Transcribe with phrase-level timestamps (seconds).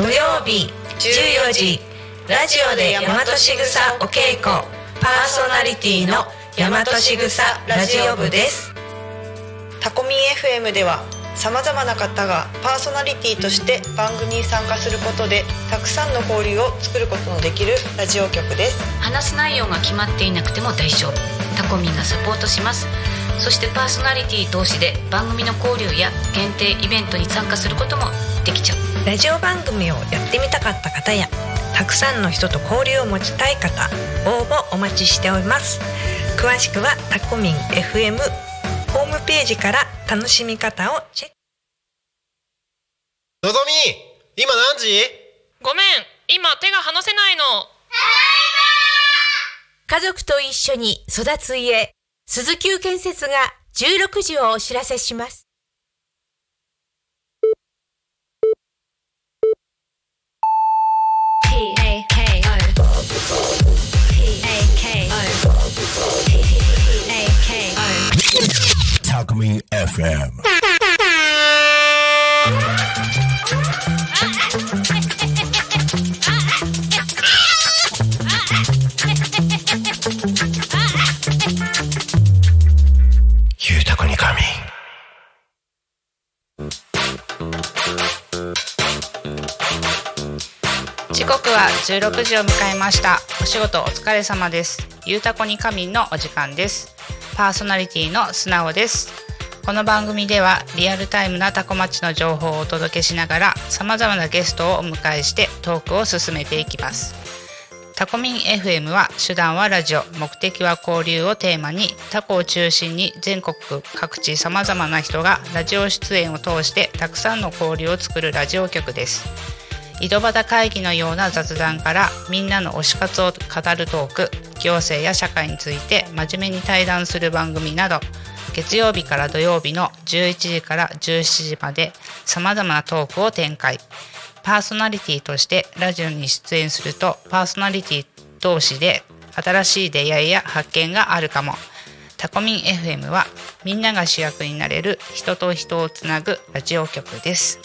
[0.00, 1.78] 土曜日14時
[2.26, 4.44] ラジオで大和しぐさお稽古
[4.98, 6.24] パーソナリティの
[6.56, 8.72] 大和しぐさラジオ部です。
[9.78, 18.82] タコミン FM ではさまざまな方がパーソナリティとして番組に参加することでたくさんの交流を作ることのできるラジオ局です。
[19.02, 21.12] 話す内容が決まっていなくても大丈夫。
[21.58, 22.86] タコミンがサポートします。
[23.38, 28.04] そしてパーソナリティ同士で番組の交流や限定イベントに参加することも
[28.44, 29.06] できちゃう。
[29.06, 31.28] ラジオ番組をやってみたかった方や
[31.74, 33.88] たくさんの人と交流を持ちたい方
[34.28, 35.80] 応募お待ちしております。
[36.38, 38.18] 詳しくはタコミン FM
[38.92, 41.34] ホームページから楽しみ方をチェック。
[43.42, 43.72] のぞみ
[44.42, 45.02] 今何時？
[45.62, 45.86] ごめん
[46.28, 47.42] 今手が離せないの。
[49.86, 51.92] 家族と一緒に育つ家、
[52.26, 53.32] 鈴木建設が
[53.74, 55.48] 16時をお知らせします。
[61.60, 62.56] P A K O
[64.08, 65.14] P A K O
[66.24, 66.32] P
[67.10, 67.88] A K O
[69.02, 69.28] Talk
[69.70, 70.40] FM.
[91.30, 93.20] 刻は16時を迎えました。
[93.40, 94.88] お仕事お疲れ様です。
[95.06, 96.92] ゆうたこに仮眠のお時間です。
[97.36, 99.12] パーソナリティの素直です。
[99.64, 107.14] この番組ではリアルタイムなタコ町の情報をお届けしながら様々なゲストをお迎えしてトークを進めていきます。
[107.94, 113.54] タコミン FM は手段はラジオ目的は交流をテーマにタコを中心に全国
[113.94, 119.59] 各地様々な人がラジオ出演を通してたくさんの交流を作るラジオ局です。
[120.00, 123.30] 井戸端会議のような雑談からみんなの推し活を語
[123.76, 124.30] るトーク
[124.62, 128.00] 行政や社会について真面目に対談する番組など
[128.54, 131.92] 月曜日から土曜日の11時から17時まで
[132.24, 133.78] 様々なトークを展開。
[134.42, 138.06] パーソナリティとしてラジオに出演するとパーソナリティ
[138.40, 139.02] 同士で
[139.32, 141.52] 新しい出会いや発見があるかも。
[142.16, 143.26] タコミン FM は
[143.64, 147.60] みんなが主役になれる人と人をつなぐラジオ局です。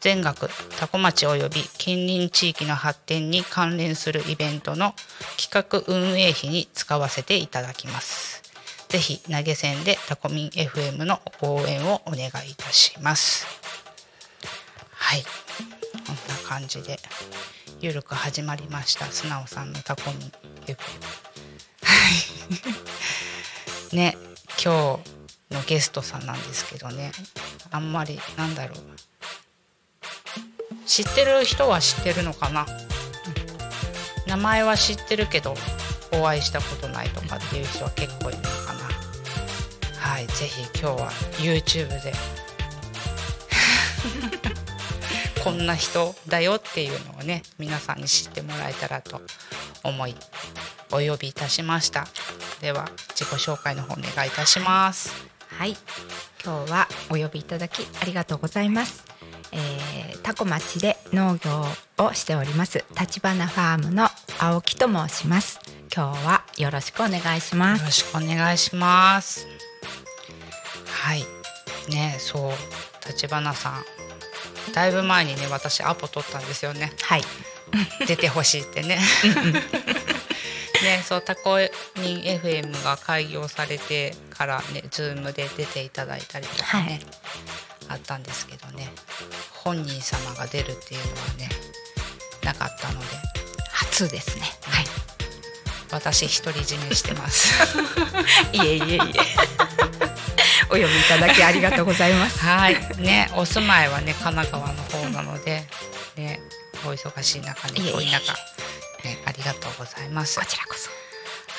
[0.00, 0.48] 全額
[0.78, 4.94] 多古町及び近隣地域の発展に関連するイベントの
[5.36, 8.42] 企画運営費に使わせていただきます。
[8.88, 13.46] ぜひ投げ銭でタコミン FM の応援をお願いいたします。
[14.92, 15.24] はい。
[16.06, 17.00] こんな感じで
[17.80, 19.06] ゆるく始まりました。
[19.06, 20.32] 素直さんのタコミン
[20.66, 20.76] FM
[21.82, 21.94] は
[23.92, 23.96] い。
[23.96, 24.16] ね
[24.62, 25.15] 今日
[25.50, 27.12] のゲストさんなんですけどね。
[27.70, 28.78] あんまりなんだろう。
[30.86, 32.66] 知ってる人は知ってるのかな、
[34.26, 35.54] 名前は知ってるけど
[36.12, 38.86] お会いしたことないとかっていう人は結構いるのかな。
[39.98, 42.12] はいぜひ今日は YouTube で。
[45.42, 49.22] こんな人だよっていうのをね皆さんに知ってもらえたらと
[49.84, 50.16] 思い
[50.90, 52.06] お呼びいたしました。
[52.60, 55.35] では自己紹介の方お願いいたします。
[55.58, 55.74] はい。
[56.44, 59.04] 今日はお呼びいただきありがとうございます、
[59.50, 61.64] えー、タコ町で農業
[62.04, 64.06] をしております立花ファームの
[64.38, 65.58] 青木と申します。
[65.94, 67.80] 今日はよろしくお願いします。
[67.80, 69.46] よろしくお願いします。
[70.86, 71.24] はい。
[71.90, 72.52] ねそう。
[73.08, 73.84] 立花さん。
[74.74, 76.92] だいぶ前にね私アポ取ったんですよね。
[77.02, 77.22] はい。
[78.06, 78.98] 出てほしいってね
[80.82, 81.56] ねそうタコ
[82.00, 87.00] ミン FM が開業されてからね Zoom で出ていただいたりとかね、
[87.88, 88.88] あったんですけどね
[89.52, 91.48] 本人様が出るっていうのはね
[92.44, 93.06] なかったので
[93.72, 94.44] 初ですね。
[94.62, 94.84] はい。
[95.90, 97.78] 私独り占めしてます。
[98.52, 98.98] いえいえいえ。
[100.68, 102.38] お呼びいただきありがとうございます。
[102.38, 102.76] はい。
[102.98, 105.64] ねお住まいはね神奈川の方なので
[106.16, 106.40] ね
[106.84, 108.12] お忙しい中ねいえい
[109.04, 110.38] ねありがとうございます。
[110.38, 110.90] こちらこそ。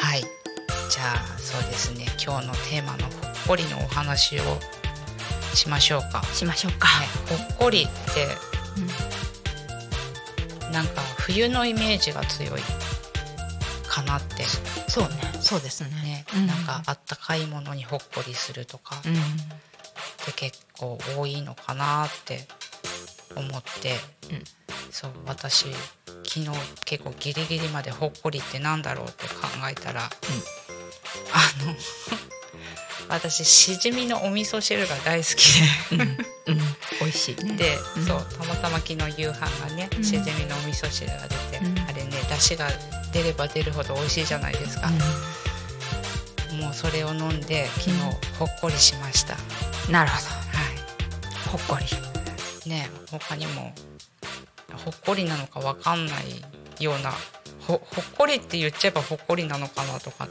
[0.03, 0.21] はい。
[0.21, 2.05] じゃあそうですね。
[2.23, 3.11] 今日のテーマのほっ
[3.47, 4.43] こりのお話を
[5.53, 6.87] しましょうか、ね、しましょうか、
[7.29, 8.27] ほっこりって、
[10.71, 12.61] なんか冬のイメージが強い
[13.87, 14.43] かなって。
[14.87, 15.15] そうね。
[15.41, 15.89] そうですね。
[15.89, 16.47] ね、うん。
[16.47, 19.01] なんかあったかいものにほっこりするとか。
[19.05, 19.13] うん。
[19.13, 19.17] っ
[20.25, 22.47] て結構多いのかなって
[23.35, 23.95] 思って、
[24.29, 24.43] うん。
[24.91, 25.65] そう私
[26.27, 26.49] 昨日
[26.85, 29.33] 結構ギリギリまでほっこりってなんだろうって考
[29.71, 30.07] えたら、あ
[31.65, 31.75] の
[33.09, 35.61] 私しじみのお味噌汁が大好き
[35.93, 36.01] うん。
[36.01, 36.17] うん。
[36.99, 37.53] 美味しいね。
[37.53, 38.05] で、で、うん。
[38.05, 40.03] そうたまたま昨日夕飯がね、うん。
[40.03, 41.79] しじみのお味噌汁が出て、うん。
[41.79, 42.69] あれね出汁が
[43.13, 44.89] 出れば出るほど美味しいじゃないですか、
[46.51, 47.97] もうそれを飲んで昨日うん。
[48.39, 49.39] ほっこりしました、は
[49.87, 50.21] うんなるほい。
[51.45, 52.69] どほっこり。
[52.69, 53.73] ね他にも
[54.73, 57.11] ほっこりなのかわかんないような
[57.67, 60.27] ほほっこりって言っちゃえばほっこりなのかなとか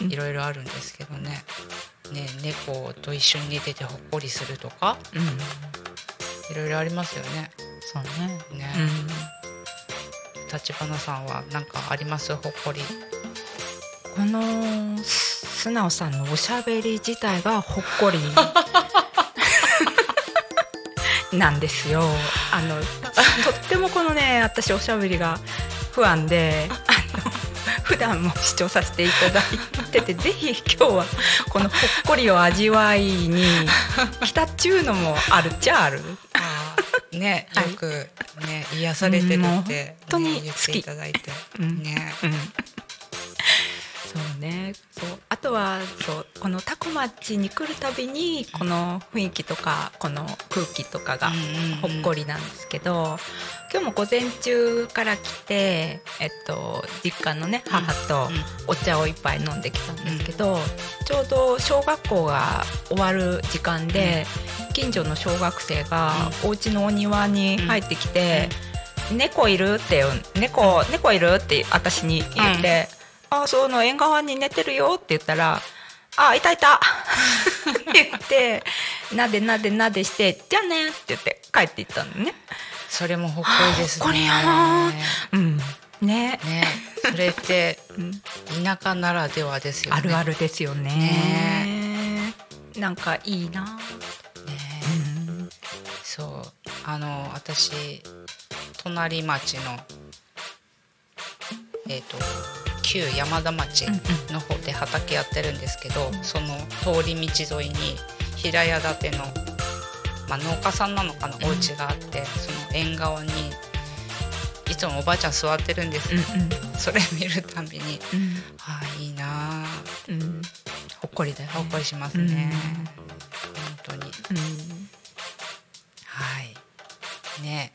[0.00, 0.12] うん。
[0.12, 1.44] いろいろあるんですけどね。
[2.12, 5.22] ね猫と一緒に寝ててほっこりするとかうん。
[6.54, 7.50] いろいろありますよね。
[7.92, 8.38] そうね。
[8.58, 8.72] ね。
[8.76, 9.06] うん。
[10.52, 12.34] 立花さんは何かあります？
[12.36, 12.80] ほっこり。
[14.14, 18.18] この素直さんのおしゃべり自体がほっこり。
[21.38, 22.02] なんですよ。
[22.52, 22.76] あの
[23.44, 25.38] とってもこのね私おしゃべりが
[25.92, 27.32] 不安であの
[27.84, 31.04] 普段も視聴させていただいてて ぜひ今日は
[31.48, 33.44] このほっこりを味わいに
[34.24, 36.02] 来たっちゅうのもあるっちゃある。
[37.12, 37.70] ね はい。
[37.70, 38.08] よく
[38.46, 42.52] ね癒されてるって、本当にね言っていただいて、うんねうん
[44.12, 44.74] そうね。
[44.90, 45.18] そう。
[45.28, 46.26] あとはそう。
[46.40, 51.76] このタコ町に来るたびにこの雰囲気とかこの空気とかがうんうんうん。
[51.76, 53.16] ほっこりなんですけど、
[53.72, 58.44] 今日も午前中から来て、えっと、実家のね母とうん。
[58.68, 60.58] お茶を一杯飲んできたんですけど、
[61.06, 64.26] ちょうど小学校が終わる時間で、
[64.74, 66.12] 近所の小学生が
[66.44, 68.48] お家のお庭に入ってきて
[69.12, 70.04] 「猫いる?」って
[70.34, 72.88] 猫猫いる?」って私に言って
[73.32, 75.60] 「あその縁側に寝てるよ」って言ったら
[76.16, 78.64] 「あいたいた」 って言って
[79.12, 82.34] なでなでなでして「じゃあね」って言って帰っていったのね。
[82.88, 84.04] それもほっこりですね。
[84.04, 84.92] ほっこりやな
[85.32, 85.56] うん
[86.02, 86.66] ねね
[87.02, 88.22] それってうん
[88.64, 89.98] 田舎ならではですよね。
[89.98, 92.34] あるあるですよね。
[92.76, 93.62] なんかいいな。
[93.64, 93.78] ね
[95.28, 95.50] うん
[96.02, 98.02] そうあの私
[98.82, 99.80] 隣町の
[101.88, 102.16] えっ、と
[102.82, 103.86] 旧山田町
[104.30, 107.96] の方で畑やってるんですけど、その通り道沿いに
[108.36, 109.24] 平屋建ての、
[110.28, 113.30] まあ、農家さんなのかなお家があって、その縁側に
[114.70, 116.10] いつもおばあちゃん座ってるんです、
[116.78, 118.00] それ見るたびに
[118.58, 119.66] ああいいなあ
[120.08, 120.22] うん。
[120.22, 120.42] うん
[121.02, 121.50] ほっこりだよ。
[121.50, 121.52] ね。
[121.56, 122.52] ほっこりしますね、
[123.86, 124.12] 本当に。
[124.30, 124.36] うん。
[126.06, 127.42] はい。
[127.42, 127.72] ね。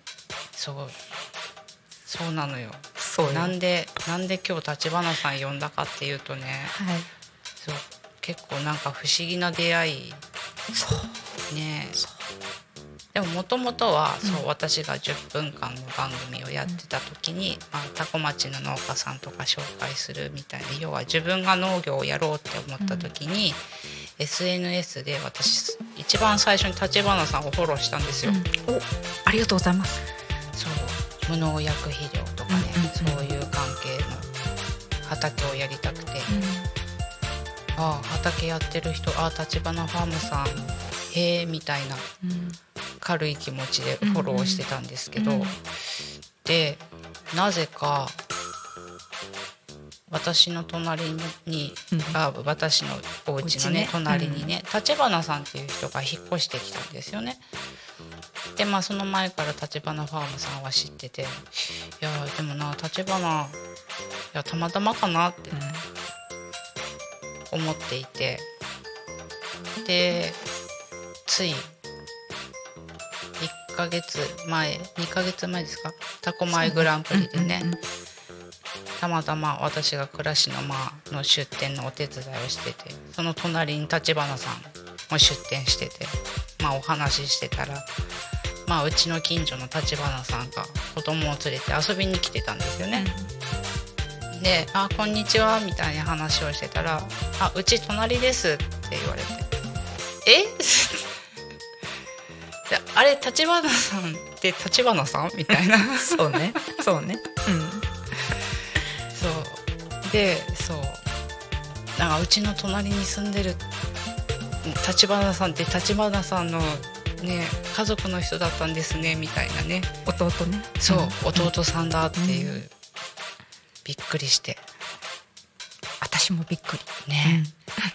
[0.54, 0.90] そう。
[2.06, 2.72] そうなのよ
[3.18, 6.98] そうよなんでなんで今日立花さん呼んだかっていうとねはい。
[7.56, 7.76] そう
[8.28, 10.14] 結構なんか不思議な出会い。
[10.74, 10.88] そ
[11.54, 11.56] う。
[11.56, 11.88] ね。
[13.14, 23.54] でももともとはそう、私が10分間の番組をやってた時に、まあ、タコ町の農家さんとか紹介するみたいな要は自分が農業をやろうって思った時に、
[24.20, 28.34] SNS で私一番最初に立花さんをフォローしたんですよ。
[28.68, 28.76] うん。
[28.76, 28.80] お
[29.24, 30.02] ありがとうございます。
[30.52, 32.24] そう無農薬肥料
[35.20, 36.12] 畑をやりたくて、
[37.78, 40.48] ああ畑やってる人ああ立花ファームさん
[41.18, 42.52] へえみたいなうん。
[43.00, 45.42] 軽い気持ちでフォローしてたんですけど、うん。
[45.42, 45.48] うん
[46.44, 46.78] で
[47.36, 48.08] なぜか
[50.10, 51.04] 私の隣
[51.46, 52.02] に、うん。
[52.14, 52.92] あ私の
[53.28, 53.90] お家のねね。
[53.92, 57.38] 隣にね立花さんっていう人が引っ越してきたんですよね。
[58.56, 61.26] でまあその前から立花ファームさんは知っててい
[62.00, 63.48] やでもな立花い
[64.38, 65.50] やたまたまかなって
[67.52, 68.40] 思っていて。
[69.86, 70.34] で
[71.28, 71.54] つい
[73.70, 75.94] 1ヶ月前2ヶ月前ですか？
[76.22, 77.62] タコマイグランプリでね。
[77.64, 77.80] うんうんうん
[79.00, 80.76] たまたま私が暮らしの間
[81.12, 84.54] の出店のお手伝いをしててその隣に立花さん
[85.12, 86.08] も出店してて
[86.64, 87.76] まあお話ししてたら
[88.68, 90.66] まあうちの近所の立花さんが
[90.96, 93.06] 子供を連れて遊びに来てたんですよね。
[94.42, 97.02] で「あこんにちは」みたいな話をしてたら
[97.40, 99.28] 「あうち隣です」って言われて
[100.28, 100.44] 「え？
[102.70, 105.78] であれ立花さんって立花さん?」みたいな。
[105.98, 106.54] そうね。
[106.84, 107.20] そうね。
[109.20, 110.12] そう。
[110.12, 110.82] でそう。
[112.00, 113.56] なんかうちの隣に住んでる
[114.88, 116.60] 立花さんって立花さんの
[117.24, 119.82] ね家族の人だったんですねみたいなね。
[120.06, 120.62] 弟ね。
[120.80, 121.10] そう、ん。
[121.24, 122.70] 弟さんだっていう、
[123.88, 124.58] びっくりして。
[126.02, 126.78] 私もびっく
[127.08, 127.14] り。
[127.14, 127.44] ね、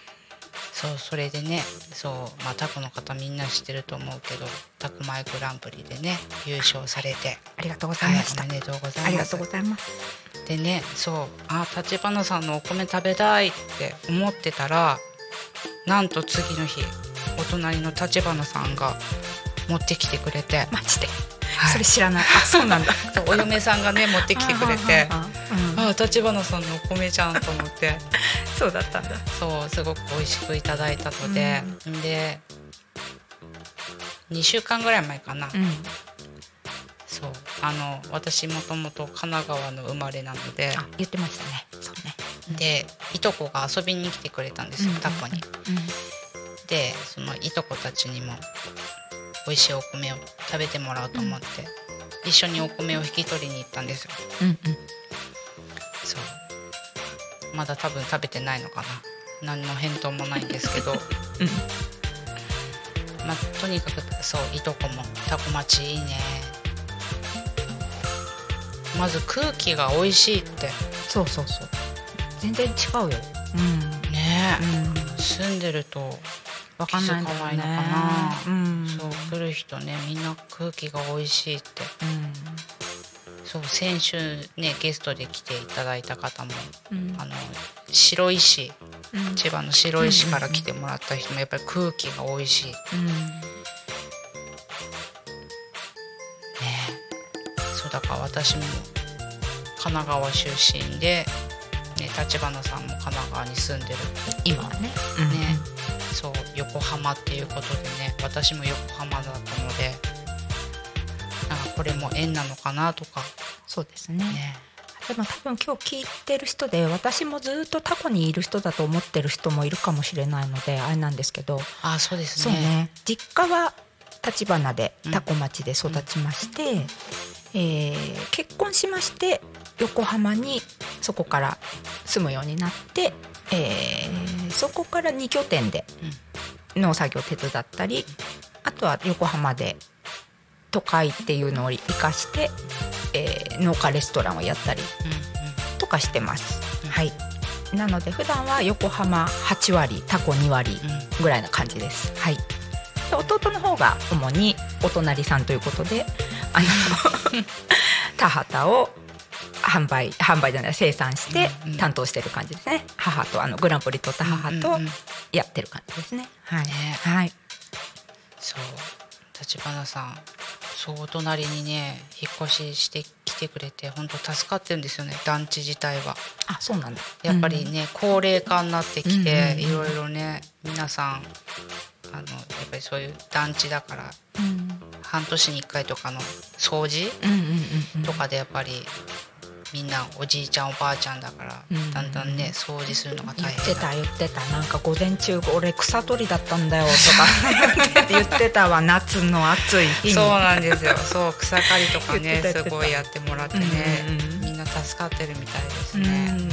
[0.72, 4.46] そうそれでねそうまあタコの方みんな知ってると思うけど
[4.78, 7.38] タコマイグランプリでね優勝されて。
[7.56, 9.06] ありがとうございました、はい、おめでとうございます。
[9.06, 9.84] ありがとうございます。
[10.49, 14.99] でねそうあ立花さんのお米食べたいって思ってたら
[15.87, 16.82] なんと次の日
[17.38, 18.99] お隣の立花さんが
[19.68, 21.41] 持ってきてくれて、マジで、はい
[21.73, 22.25] それ知らない。
[22.25, 22.92] あそうなんだ。
[23.26, 25.09] お嫁さんがね持ってきてくれて。
[25.11, 25.28] あ
[25.76, 27.99] あ立花さんのお米じゃんと思って。
[28.59, 29.11] そうだったんだ。
[29.38, 31.62] そうすごく美味しくいただいたので、
[32.02, 32.40] で
[34.30, 35.85] 2週間ぐらい前かな、うん。
[37.06, 40.75] そうあの私もともと神奈川の生まれなので。
[40.76, 41.66] あ言ってましたね。
[41.80, 42.14] そうね。
[42.56, 45.00] でいとこが遊びに来てくれたんですよ、うん。
[45.00, 45.40] タコに。
[46.68, 48.35] でそのいとこたちにも
[49.46, 51.46] 美味しいお米を食べてもらおうと思って、
[52.25, 54.11] 一緒にお米を引き取りに行ったんですよ。
[54.42, 54.56] うんうん。
[56.04, 57.56] そう。
[57.56, 58.87] まだ多分食べてないのかな。
[59.42, 60.94] 何の返答もないんですけど、
[63.26, 66.06] まあ、とにかくそういとこもタコ町いいね。
[68.99, 70.70] まず空気が美味しいって。
[71.08, 71.68] そうそうそう。
[72.40, 73.18] 全然違うよ。
[73.54, 73.80] うん。
[74.12, 75.18] ねえ、うん。
[75.18, 76.18] 住んでると
[76.78, 78.42] わかんないのかな。
[78.46, 78.86] うん。
[78.88, 81.82] そう来る人ねみんな空気が美味しいって。
[82.02, 82.32] うん。
[83.44, 84.16] そう先週
[84.56, 86.52] ねゲストで来ていただいた方も
[86.90, 87.14] うん。
[87.18, 87.34] あの
[87.88, 88.72] 白石
[89.12, 89.34] うん。
[89.34, 92.72] 千葉の白石から来てもらった人もやっぱり空気が美味しい。
[92.72, 92.74] ね。
[97.74, 98.62] そうだから私も
[99.78, 100.48] 神奈川出
[100.94, 101.26] 身で、
[101.98, 103.94] ね、立花さんも神奈川に住んでる
[104.44, 104.90] 今はね。
[105.18, 105.22] う
[106.72, 107.66] 横浜っていうことで
[107.98, 109.30] ね私も横浜だった
[109.62, 109.92] ので
[111.48, 113.20] なんかこれも縁なのかなとか。
[113.66, 114.18] そうですね。
[114.24, 114.56] ね。
[115.08, 121.60] でも多分今日聞いてる人で私もずっとタコにいる人だと思ってる人もいるかもしれないのであれなんですけど。
[121.82, 122.54] あそうですね。
[122.54, 122.90] ね。
[123.04, 123.74] 実家は
[124.24, 126.86] 立花でタコ町で育ちまして、
[127.54, 129.42] えー結婚しまして
[129.78, 130.62] 横浜に
[131.00, 131.58] そこから
[132.06, 133.12] 住むようになって、
[133.52, 135.84] えーそこから2拠点で
[136.76, 138.04] 農作業を手伝ったり
[138.64, 139.76] あとは横浜で
[140.70, 142.50] 都会っていうのを生かして、
[143.14, 146.88] えー農家レストランをやったりうんとかしてます。
[146.88, 147.12] はい
[147.74, 152.12] なので普段は横浜8割タコ2割うんうんぐらいな感じです。
[152.18, 152.36] はい。
[152.36, 156.06] で弟の方が主にお隣さんということで、
[156.54, 156.66] あの
[158.16, 158.88] 田畑を
[159.72, 161.78] 販売販売じゃない生産してうんうん。
[161.78, 162.84] 担当してる感じですね。
[162.96, 164.88] 母とあのグランプリ取った母とうんうんうん。
[165.32, 166.28] やってる感じですね。
[166.44, 166.66] はい。
[166.66, 166.72] ね。
[167.02, 167.32] はい。
[168.38, 168.60] そう。
[169.40, 170.18] 立花さん
[170.76, 175.14] そうお隣にね引っ越ししてきてくれて本当助かってるんですよね。
[175.24, 176.16] 団地自体は。
[176.48, 177.00] あそうなんだ。
[177.22, 179.58] やっぱりね、高齢化になってきて、うんうんうん。
[179.60, 181.22] いろいろね皆さん
[182.12, 184.68] あのやっぱりそういう団地だからうん。
[185.02, 186.20] 半年に1回とかの
[186.58, 187.46] 掃除うんうんうん
[187.96, 188.02] うん。
[188.02, 188.72] とかでやっぱり
[189.72, 191.90] みんなおじいちゃんおばあちゃんだから、うん。
[191.92, 193.74] だんだんね掃除するのが言っ大変だ。
[193.74, 194.40] てた言ってた。
[194.52, 196.90] なんか午前中俺草取りだったんだよと
[197.98, 198.80] か 言ってたわ。
[198.82, 200.14] 夏の暑い日に。
[200.14, 200.94] そうなんですよ。
[200.98, 206.52] そう草刈りとかねすごいやってもらってね、うんうんみんな助かってるみたいですうんね、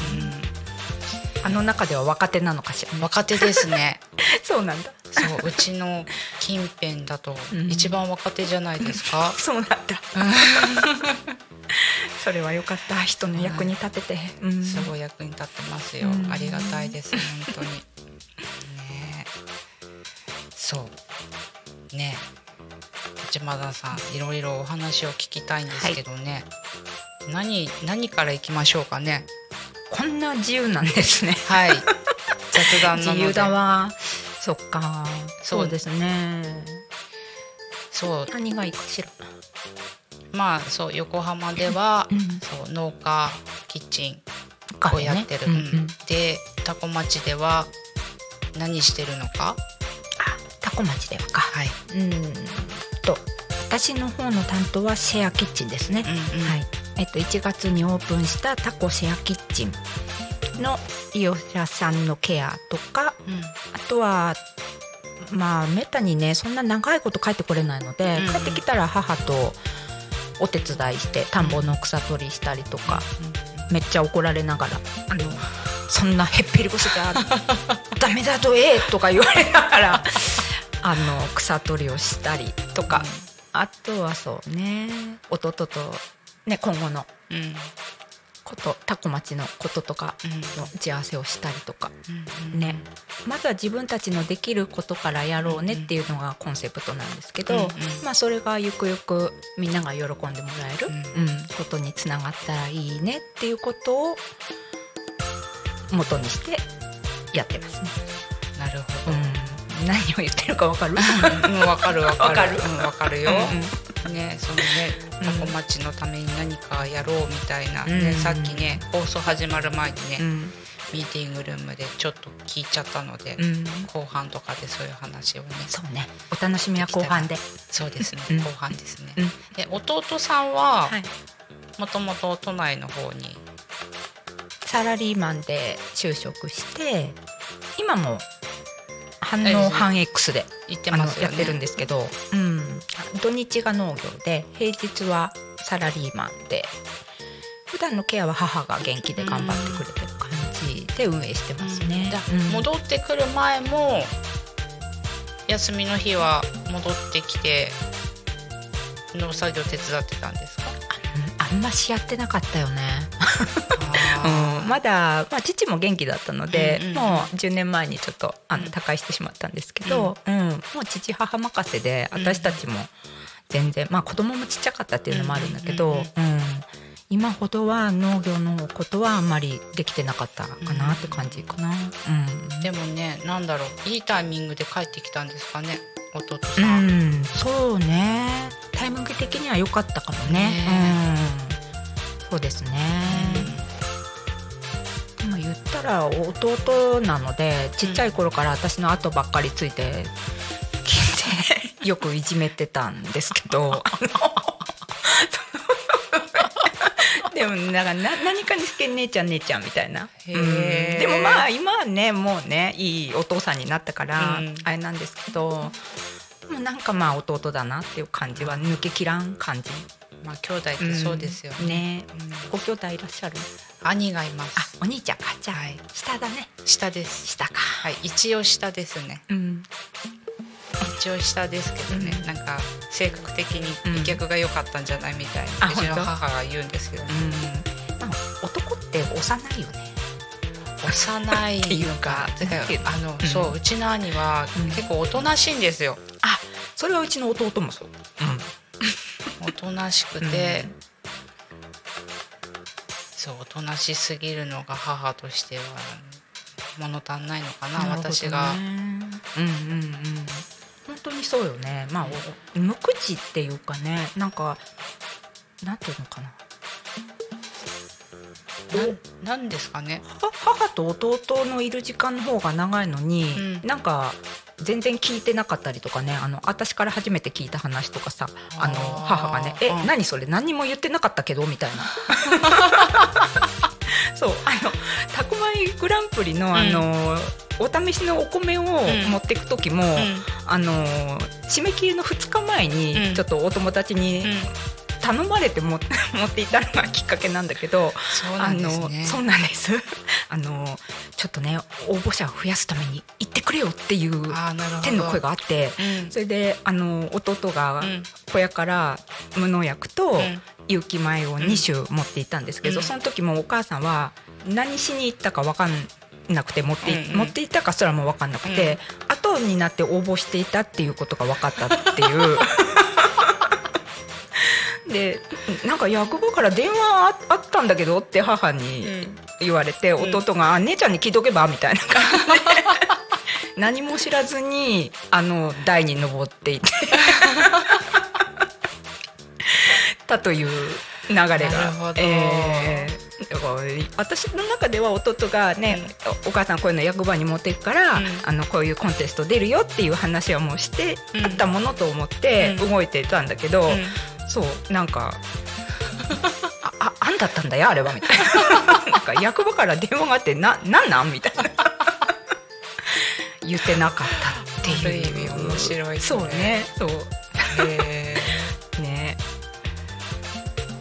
[1.43, 2.91] あの中では若手なのかしら？
[2.93, 3.99] うん若手ですね。
[4.43, 4.91] そうなんだ。
[5.11, 6.05] そううちの
[6.39, 7.69] 近辺だとうん。
[7.71, 9.77] 一番若手じゃないですか、そうなんだ
[12.23, 13.03] それはよかった。
[13.03, 14.65] 人の役に立てて、うん。
[14.65, 16.31] すごい役に立ってますよ、うん。
[16.31, 17.19] ありがたいです本
[17.55, 17.67] 当に。
[17.71, 19.25] ね。
[20.55, 20.89] そ
[21.93, 21.95] う。
[21.95, 22.17] ね。
[23.29, 26.43] 内間さんいろいろお話を聞きたいんですけどね、
[27.29, 29.25] 何何からいきましょうかね。
[29.91, 31.35] こんな自由なんですね。
[31.47, 31.71] はい。
[32.51, 33.17] 雑談なので。
[33.17, 33.91] 自由だわ。
[34.41, 35.05] そっか。
[35.43, 35.59] そう。
[35.61, 36.65] そうですね。
[37.91, 38.27] そう。
[38.31, 39.09] 何がいいかしら
[40.31, 43.29] まあそう横浜では、うんそう農家
[43.67, 44.21] キッチン
[44.93, 45.47] をやってる、
[46.07, 47.65] で多古町では
[48.57, 49.49] 何してるのか？
[49.49, 49.55] あ
[50.61, 51.41] タコ町ではか。
[51.41, 52.33] はい、うん。
[53.03, 53.17] と
[53.67, 56.47] 私の方の担当はシェアキッチンですね、うんうん。
[56.47, 56.65] はい。
[56.97, 59.71] えっと、1月にオープンしたタコシェアキッチン
[60.61, 60.77] の
[61.13, 63.41] 利用者さんのケアとかうん。
[63.41, 64.33] あとは
[65.31, 68.33] まあめったにねそんな長いこと帰ってこれないので、うんうん。
[68.33, 69.53] 帰ってきたら母と
[70.39, 73.01] お手伝いして田んぼの草取りしたりとか、
[73.71, 74.79] めっちゃ怒られながら
[75.09, 75.31] 「あの
[75.89, 77.13] そんなへっぴり腰が
[77.99, 80.03] ダメだとええ!」とか言われながら
[80.81, 83.03] あの草取りをしたりとか、
[83.53, 84.89] あとはそうね
[85.29, 85.67] 弟と、
[86.45, 87.55] ね、今後のうん
[88.49, 90.31] ことタコ町のこととかうん。
[90.59, 91.91] の打ち合わせをしたりとか。
[92.55, 92.75] ね、
[93.27, 97.67] まずは自分たちのできることからやろうねっていうのがコンセプトなんですけど、
[98.03, 100.33] まあ、それがゆくゆくみんなが喜んでもら
[100.73, 104.15] える、ううんことにつながったらいいねっていうことを
[105.91, 106.57] 元にして
[107.33, 107.89] やってますね。
[108.59, 109.28] なるほど、うん、
[109.85, 110.93] 何を言ってるかわかる？
[110.93, 112.29] うん、わかるわかる。
[112.29, 113.31] わかるうん、わかるよ。
[113.31, 114.63] うんね、そのね、
[115.21, 120.51] タコ町のために何かやろうみたいな、ね、うんさっきね、放送始まる前にね、うん
[120.91, 123.63] ミーティングルームでちょっと聞いちゃったので、うん
[123.93, 125.49] 後半とかでそういう話をね。
[125.67, 127.35] そうねお楽しみは後半で。
[127.35, 129.13] そうですね、うん後半ですね。
[129.17, 131.03] うんで、弟さんははい、
[131.77, 133.37] もともと都内の方に。
[134.65, 137.11] サラリーマンで就職して
[137.79, 138.19] 今も
[139.21, 141.35] 反応反 X で行ってますよね。
[141.37, 142.79] やってるんですけど、うん、
[143.21, 145.33] 土日が農業で平日は
[145.65, 146.63] サラリーマンで
[147.65, 150.29] 普段のケアは母が元気で頑張ってくれてる感
[150.67, 152.11] じで運営してますね。
[152.51, 154.03] 戻ってくる前も
[155.47, 157.69] 休みの日は戻ってきて
[159.15, 160.63] 農作業手伝ってたんですか？
[161.37, 162.81] あんましやってなかったよね、
[164.69, 168.71] まだ、まあ、父も元気だったので、うんうんもう10年前にちょっとあのうん。
[168.71, 170.49] 他界してしまったんですけど、うん。
[170.49, 172.21] もう父母任せでうん。
[172.21, 172.73] 私たちも
[173.49, 176.39] 全然、まあ子供もちっちゃかったっていうのもあるんだけど、うんうんうん。
[177.09, 181.71] 今ほどは農業のことはあんまりできてなかったかなって感じかな。
[181.71, 182.61] うん。
[182.61, 183.89] でもねなんだろう。
[183.89, 185.79] いいタイミングで帰ってきたんですかね。
[186.13, 188.49] 弟うさん、ん、そうね。
[188.71, 190.39] タイミング的には良かったかもね。
[190.39, 191.15] ね
[192.21, 192.71] うん、そうですね、
[193.33, 193.38] で
[195.81, 200.05] ら弟なのでちっちゃい頃から私の後ばっかりついて
[200.83, 200.95] き
[201.81, 203.83] てよくいじめてたんですけど。
[207.33, 210.41] でもなんかな何かにつけ姉ちゃん姉ちゃんみたいな、へうん。
[210.41, 214.55] ーでもまあ今はねもうねいいお父さんになったから、うん。
[214.65, 215.71] あれなんですけど
[216.41, 219.69] でもなんかまあ弟だなっていう感じは抜けきらん感じ、
[220.23, 222.03] まあ兄弟ってそうですよね,、
[222.51, 223.35] ご兄弟いらっしゃる？
[223.81, 225.23] 兄がいまあすお兄ちゃんか。
[225.41, 226.49] じゃあ、下だね。
[226.65, 227.27] 下です。
[227.27, 227.53] 下か。
[227.55, 227.95] はい。
[228.03, 229.23] 一応下ですね。
[229.29, 229.63] うん。
[230.99, 232.25] 一応下ですけどね、うん。
[232.25, 232.59] なんか
[232.91, 233.55] 性格的
[233.85, 233.93] うん。
[233.93, 237.11] に美脚が良かったんじゃないみたいあな、うちの母が言うんですけど、ね。
[238.43, 239.89] 男って幼いよね。
[240.85, 242.27] 幼いっていうか
[242.85, 243.27] あの、うん。
[243.27, 244.69] そううちの兄はうん。
[244.71, 246.39] 結構おとなしいんですよ、あ
[246.75, 247.89] それはうちの弟もそう、
[249.41, 250.65] おとなしくて、
[253.11, 255.63] そうおとなしすぎるのが母としては
[256.79, 257.89] 物足んないのかなね。
[257.89, 258.53] 私が。
[258.53, 259.91] うんうんうん。
[260.87, 261.87] 本当にそうよね。
[261.91, 262.07] まあ
[262.55, 264.57] お無口っていうかねなんか
[265.63, 266.33] なんていうのかな。
[269.23, 270.01] ななんですかね。
[270.21, 273.67] は母と弟のいる時間の方が長いのに、うん。
[273.67, 274.13] なんか
[274.63, 278.27] 全然聞いてなかったりとかねあの私から初めて聞いた話とかさ
[278.59, 279.85] あの母がね「えうん。
[279.85, 281.83] 何それ何にも言ってなかったけど」みたいな。
[284.15, 284.71] そうあの
[285.15, 287.17] タコマイグランプリのあの、
[287.57, 289.83] お試しのお米を持っていく時も、
[290.45, 290.85] あの
[291.49, 292.75] 締め切りの2日前うん。
[292.75, 294.25] にちょっとお友達に
[295.01, 295.79] 頼まれても
[296.13, 298.85] 持っていたのがきっかけなんだけど、そうなんですね。
[298.85, 299.71] あのそうなんです。
[300.29, 300.79] あの
[301.15, 301.57] ちょっとね
[301.87, 304.33] 応募者を増やすために行ってくれよっていう
[304.83, 306.11] 天の声があって、うん。
[306.11, 308.03] それであの弟がうん。
[308.31, 308.99] 小屋から
[309.35, 310.41] 無農薬とん。
[310.67, 312.85] 有機米を2種持って行ったんですけど、うん。
[312.85, 314.11] その時もお母さんは
[314.45, 315.71] 何しに行ったか分かん
[316.29, 317.17] なくて持ってい、うんうん。
[317.17, 322.37] 持って行ったかすらも分かんなくて、後になって応募していたっていうことが分かったっていう。
[324.89, 325.21] で
[325.65, 326.75] なんか役場から電話
[327.29, 329.07] ああったんだけどって母に
[329.39, 332.51] 言われて、弟が「あ姉ちゃんに聞いとけば」みたいな感じで。
[333.57, 336.71] 何も知らずにあの台に登っていて。
[340.07, 340.47] たという
[341.09, 341.27] 流れが。
[341.27, 341.93] なるほど。
[341.97, 343.08] えー
[343.97, 345.81] 私の中では弟がね、
[346.25, 348.05] お母さんこういうの役場に持っていくから、うん。
[348.25, 351.25] あのこういうコンテスト出るよっていう話はもうしてうん。
[351.25, 352.69] あったものと思ってうん。
[352.69, 353.85] 動いてたんだけど、うん。
[354.29, 355.11] そうなんか
[356.61, 358.85] あああんだったんだよあれはみたいな。
[358.91, 361.11] なんか役場から電話があってななんなん？
[361.11, 361.49] みたいな。
[363.45, 365.07] 言ってなかったっていう。
[365.07, 366.89] 意味面白いそうねそう。
[367.67, 368.15] へ
[368.79, 369.17] ね。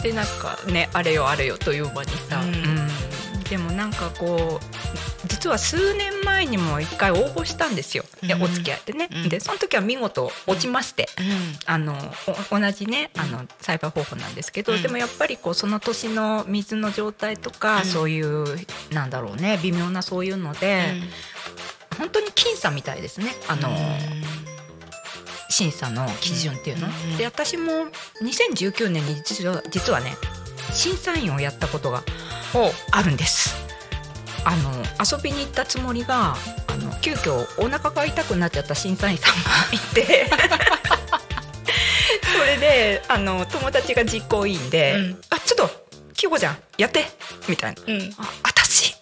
[0.02, 2.10] でなんかねあれよあれよという間に
[3.50, 8.42] でもなんかこう実は数年前にも一回応募したんですよ、でうん。
[8.42, 9.28] お付き合いでね、うん。
[9.28, 11.58] でその時は見事落ちまして、ーうん。
[11.66, 11.96] あの
[12.50, 14.82] お同じねあの栽培方法なんですけど、うん。
[14.82, 17.84] でもやっぱりこうその年の水の状態とか、うん。
[17.84, 18.44] そういう
[18.92, 20.94] なんだろうね微妙なそういうので、
[21.98, 23.34] 本当に僅差みたいですね。
[23.48, 23.70] あの、
[25.50, 26.86] 審査の基準っていうの。
[26.86, 27.16] うん。
[27.16, 27.72] で私も
[28.22, 30.14] 2019年に実は実はね
[30.72, 32.02] 審査員をやったことが
[32.90, 33.56] あるんです。
[34.44, 36.34] あの遊びに行ったつもりが
[36.66, 39.40] あの急遽お腹が痛くなっちゃった審査員さんが
[39.72, 40.30] いて。
[42.38, 45.20] それであの友達が実行委員で「うん。
[45.30, 47.04] あちょっとキヨコちゃんやって」
[47.48, 47.82] みたいな。
[47.86, 48.14] うん。
[48.18, 48.94] あ私。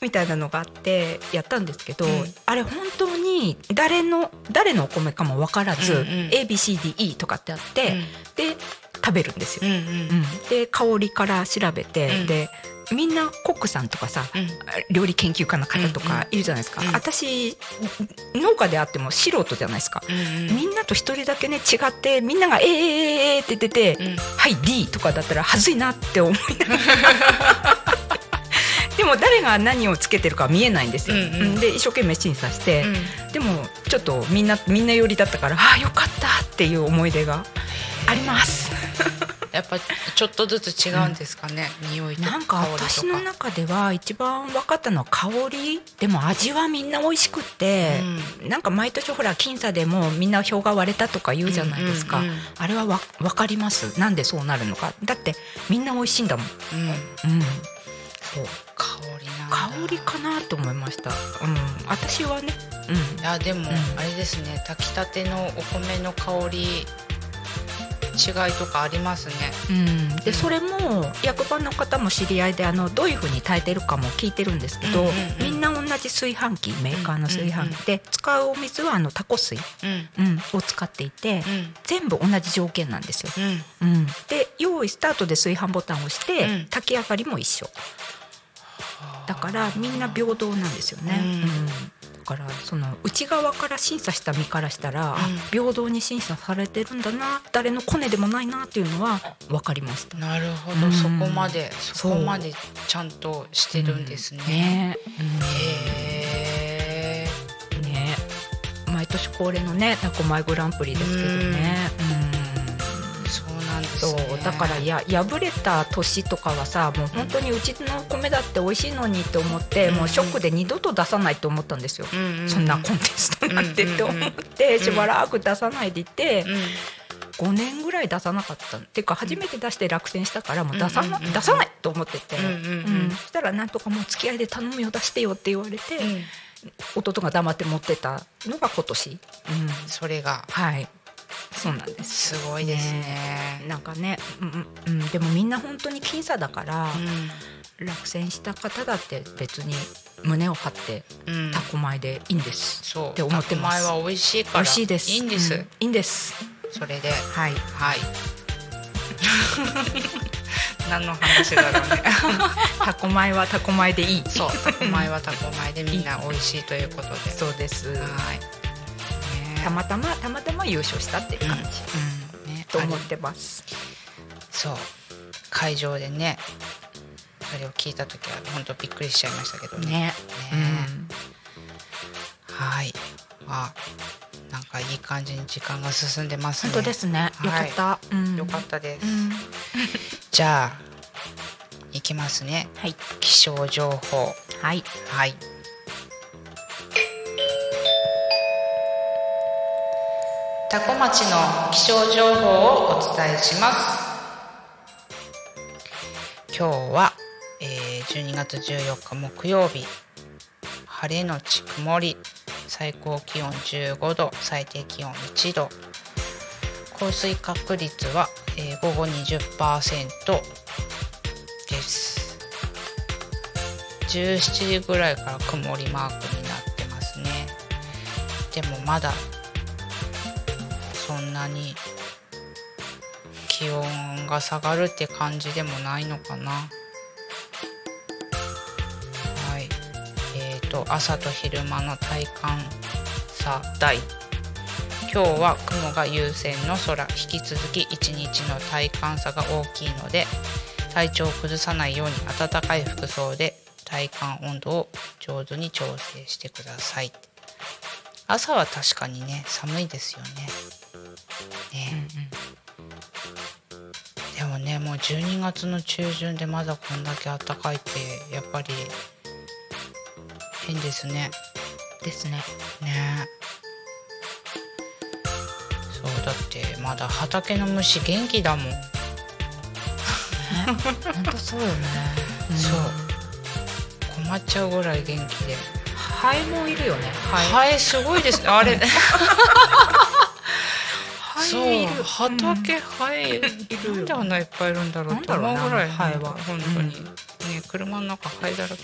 [0.00, 2.34] みたいなのがあってやったんですけど、うん。
[2.46, 6.06] あれ本当に誰の誰のお米かも分からず、うんうん。
[6.30, 7.96] ABCDE とかってあって、
[8.36, 8.56] で
[9.04, 9.70] 食べるんですよ。
[9.70, 9.80] うんうん。
[9.80, 9.82] う
[10.20, 10.24] ん。
[10.50, 12.26] で香りから調べて、うん。
[12.26, 12.48] で
[12.90, 14.48] みんなコックさんとかさ、うん。
[14.90, 16.20] 料理研究家の方とうんうん。
[16.20, 16.92] かいるじゃないですか、うん。
[16.92, 17.56] 私
[18.34, 24.16] 農家であっても素人じゃないですか、うんみんなと一人だけね違ってみんなが「えー、えー、えー、って言ってて「うん。
[24.16, 27.84] はい D」とかだったらはずいなって思いながら。
[28.96, 31.60] でも誰が何をつけてるかは見えないんですよ、うんうん。
[31.60, 33.32] で一生懸命審査して、うん。
[33.32, 37.44] でもちょっとみんなみんな寄りだったからああよかったっていう思い出が
[38.08, 38.70] あります。
[39.52, 48.00] やっぱちょっとずつ違うんですかね、匂いとかなんか私の中では一番分かったのは香りでも味はみんな美味しくって、
[48.46, 52.36] なんか毎年ほら僅差でもみんな票が割れたとか言うじゃないですか、うんうんうん。
[52.58, 53.98] あれはわ分かります？
[53.98, 54.92] なんでそうなるのか？
[55.02, 55.34] だって
[55.68, 57.42] みんな美味しいんだもん、うんうんうん、
[58.20, 58.44] そう
[58.76, 61.56] 香り香りかなと思いました、うん、
[61.88, 62.52] 私はね、
[63.18, 63.64] いやでも、ん。
[63.66, 64.62] あれですね。
[64.66, 66.86] 炊きたてのお米の香り
[68.18, 69.34] 違いとかありますね。
[69.70, 69.88] うん。
[69.88, 80.24] うん、でそれも役場の方も知り合いであのどういうふうに炊いてるかも聞いてるんですけど、うんうんうんみんな同じ炊飯器メーカーの炊飯器で使うお水はあのタコ水、うん。
[80.24, 81.74] うん、を使っていて、うん。
[81.82, 83.32] 全部同じ条件なんですよ。
[83.82, 83.88] うん。
[83.88, 86.66] うん、で用意スタートで炊飯ボタンを押して、うん。
[86.66, 87.68] 炊き上がりも一緒。
[89.26, 91.20] だからみんな平等なんですよね。
[91.22, 91.97] うん
[92.28, 95.16] からその内側から審査した身からしたら、
[95.50, 100.18] 平等に審査されてるんだな誰のコネでもないなっていうのは分かりました。
[100.18, 100.92] なるほど、うん。
[100.92, 102.52] そこまでそこまで
[102.86, 104.42] ちゃんとしてるんですね。
[104.46, 104.98] ね。
[105.14, 107.26] へ
[107.74, 107.82] うん。
[107.82, 108.14] ね。
[108.92, 111.90] 毎年恒例のねタコマイグランプリですけどね。
[113.98, 114.16] そう。
[114.44, 126.60] だからや敗れた年とかはさもう本当にうちの米だって美味しいのにって思って、うんもうショックで二度と出さないと思ったんですよ、うんうんうん、そんなコンテストなんてって思って、うん しばらく出さないでいて、うん。
[127.38, 135.80] 5年ぐらい出さなかったっていうか初めて出して落選したからもう出さな、出さないと思ってて、うんそしたらなんとかもう付き合いで頼むよ出してよって言われて、
[136.96, 139.18] 弟が黙って持ってたのが今年、うん、
[139.86, 140.44] それが。
[140.50, 140.88] はい
[141.52, 142.36] そうなんです。
[142.36, 143.64] すごいですね。
[143.66, 147.30] なんかね、うんうん、でもみんな本当に僅差だから、うん。
[147.80, 149.72] 落選した方だって別に
[150.24, 151.52] 胸を張ってうん。
[151.52, 153.10] タコ米でいいんです、そう。
[153.10, 153.84] って思ってます。
[153.84, 154.64] タコ米は美味しいから。
[154.64, 155.10] 美味しいです。
[155.10, 155.60] いいんです、うん。
[155.60, 156.34] いいんです。
[156.72, 157.10] それで。
[157.10, 157.54] はい。
[157.54, 157.98] はい。
[160.90, 162.02] 何の話だろうね。
[162.84, 164.24] タコ米はタコ米でいい。
[164.28, 164.50] そう。
[164.64, 167.30] タコ米はタコ米でみんな美味しいということで。
[167.30, 167.94] そうです。
[167.94, 167.94] は
[168.34, 168.57] い、ね
[169.64, 171.62] たまたまたまたま優勝したっていう感じ、
[172.46, 172.54] うん。
[172.54, 172.66] ね。
[172.70, 173.64] と思ってます。
[174.50, 174.76] そう。
[175.50, 176.38] 会場でね
[177.40, 179.86] それを聞いた時は本当びっくりしちゃいましたけどね。
[179.86, 180.00] ね。
[180.00, 180.12] ね。
[180.52, 181.08] うん
[182.58, 182.92] はい。
[183.46, 183.72] あ
[184.50, 186.72] なんかいい感じに時間が進んでますね。
[186.72, 187.30] 本当ですね。
[187.44, 188.36] よかった、うん。
[188.36, 189.32] よかったです、うん。
[190.30, 190.80] じゃあ
[191.92, 192.68] いきますね。
[192.76, 192.96] はい。
[193.20, 194.34] 気象情報。
[194.60, 194.84] はい。
[195.10, 195.34] はい
[200.70, 203.98] 多古町の気象情報をお伝えします。
[206.54, 207.14] 今日は、
[207.62, 209.86] えー12月14日木曜日。
[210.84, 212.18] 晴れのち曇り。
[212.66, 214.30] 最高気温15度。
[214.42, 215.70] 最低気温1度。
[217.00, 218.28] 降水確率は、
[218.58, 220.42] えー午後20%
[221.70, 222.38] です。
[224.08, 227.46] 17時ぐらいから曇りマークになってますね。
[228.52, 229.14] でもまだ
[231.38, 231.74] なに
[233.46, 236.50] 気温が下がるって感じでもないのかな。
[236.50, 236.68] は
[239.58, 239.68] い。
[240.36, 242.58] えー、と朝と昼間の体感
[243.28, 243.96] 差大。
[245.12, 247.06] 今日は雲が優先の空。
[247.10, 250.26] 引き続き一日の体感差が大きいので
[250.92, 254.88] 体調を崩さないように暖かい服装で体感温度を
[255.20, 257.12] 上手に調整してください。
[258.30, 260.28] 朝は確かにね寒いですよね。
[261.72, 262.06] ね、
[264.38, 267.90] でもねもう12月の中旬でまだこんだけ暖かいって
[268.34, 268.68] やっぱり
[270.66, 271.30] 変ですね。
[272.04, 272.32] ですね。
[272.82, 273.26] ね
[275.90, 278.66] そうだってまだ畑の虫元気だもん、
[280.76, 280.84] 本
[281.24, 281.72] 当そうよね。
[282.54, 282.80] そう。
[284.22, 285.56] 困っちゃうぐらい元気で
[286.18, 287.06] ハエもいるよね。
[287.30, 287.78] ハエ。
[287.78, 288.48] すごいですね。
[288.48, 288.76] あれ。
[291.20, 291.86] ハそう。
[292.02, 295.14] 畑ハエいるなんであんないっぱいいるんだろう。
[295.14, 295.88] って思うぐらい。
[295.88, 296.32] ハエは。
[296.32, 298.82] 本当に、ね車の中ハエだらけ。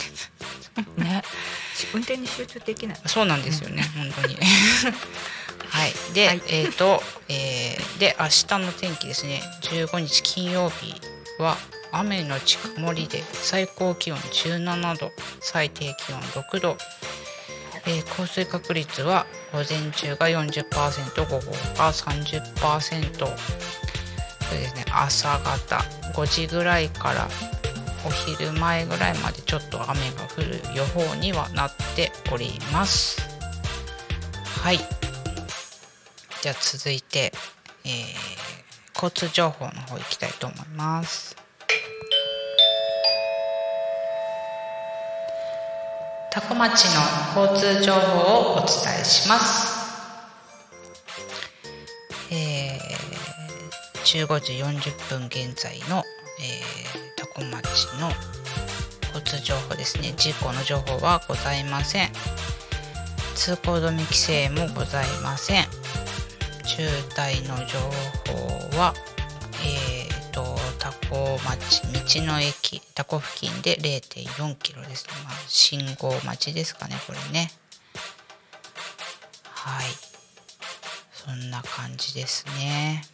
[0.96, 1.22] うんね。
[1.92, 3.00] 運転に集中できない。
[3.06, 4.36] そうなんですよね、本当に。
[4.36, 6.14] はい。
[6.14, 6.42] で、はい。
[6.50, 8.30] えっ、と、えーで明日
[8.64, 9.40] の天気ですね。
[9.62, 10.94] 15日金曜日
[11.40, 11.56] は
[11.96, 16.76] 雨のち曇りで最高気温17度最低気温6度、
[17.86, 23.36] えー降水確率は午前中が40%午後が30%
[24.46, 24.84] それですね。
[24.92, 25.76] 朝方
[26.14, 27.28] 5時ぐらいから
[28.06, 33.20] お昼前ぐらいまでちょっと雨が降る予報にはなっております。
[34.62, 34.78] はい。
[36.42, 37.32] じゃあ続いて、
[37.84, 38.44] えー
[38.94, 41.43] 交通情報の方行きたいと思います。
[46.34, 46.86] 多古町
[47.36, 48.66] の交通情報をお伝
[49.00, 49.84] えします。
[52.32, 52.94] えー
[54.04, 56.04] 15時40分現在の、
[56.38, 58.10] えー、多古町の
[59.14, 60.12] 交通情報ですね。
[60.16, 62.10] 事故の情報はございません。
[63.34, 65.64] 通行止め規制もございません。
[66.64, 67.78] 渋滞の情
[68.30, 68.94] 報は、
[71.00, 71.82] と多古町
[72.22, 75.06] 道の駅多古付近で0.4キロです。
[75.06, 77.50] ね、まあ、信号待ちですかねこれね。
[79.44, 79.86] はい。
[81.12, 83.04] そんな感じですね。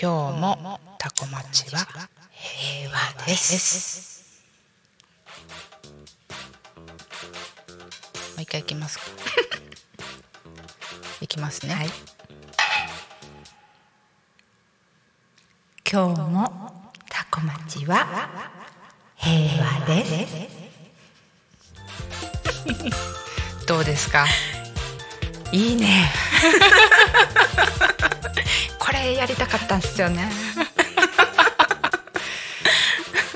[0.00, 1.86] 今日もタコ町は
[2.32, 4.42] 平和です。
[8.32, 9.04] もう一回いきますか。
[11.20, 11.88] いきますね、
[15.92, 16.48] 今日も
[17.10, 18.06] タコ町は
[19.16, 20.14] 平和です。
[23.68, 24.26] どうですか？
[25.52, 26.10] いいね。
[28.80, 30.30] これやりたかったんですよね。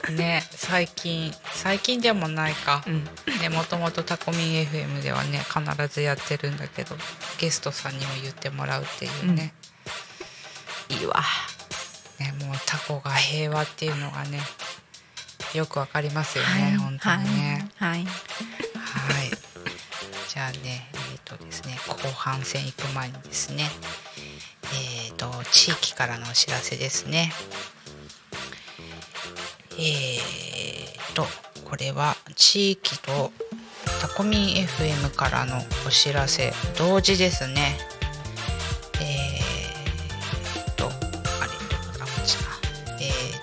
[0.16, 3.05] ね最近最近でもないか、うん。
[3.38, 6.97] ねもともとタコミン FM ではね必ずやってるんだけど
[7.37, 9.53] ゲストさんにも言ってもらうっていうね,、
[10.88, 11.23] いいわ
[12.18, 14.40] ねもうタコが平和っていうのがね
[15.55, 17.68] よくわかりますよね、本当にね。
[17.76, 17.90] はい。
[17.90, 18.05] はい。
[18.05, 18.07] はい。
[20.29, 23.64] じゃあね、えっ、とですね、後半戦行く前にですね、
[25.07, 27.33] えっ、と地域からのお知らせですね。
[29.79, 31.26] えっ、と
[31.64, 33.33] これは地域と
[34.00, 37.76] タコミン FM からのお知らせ同時ですね。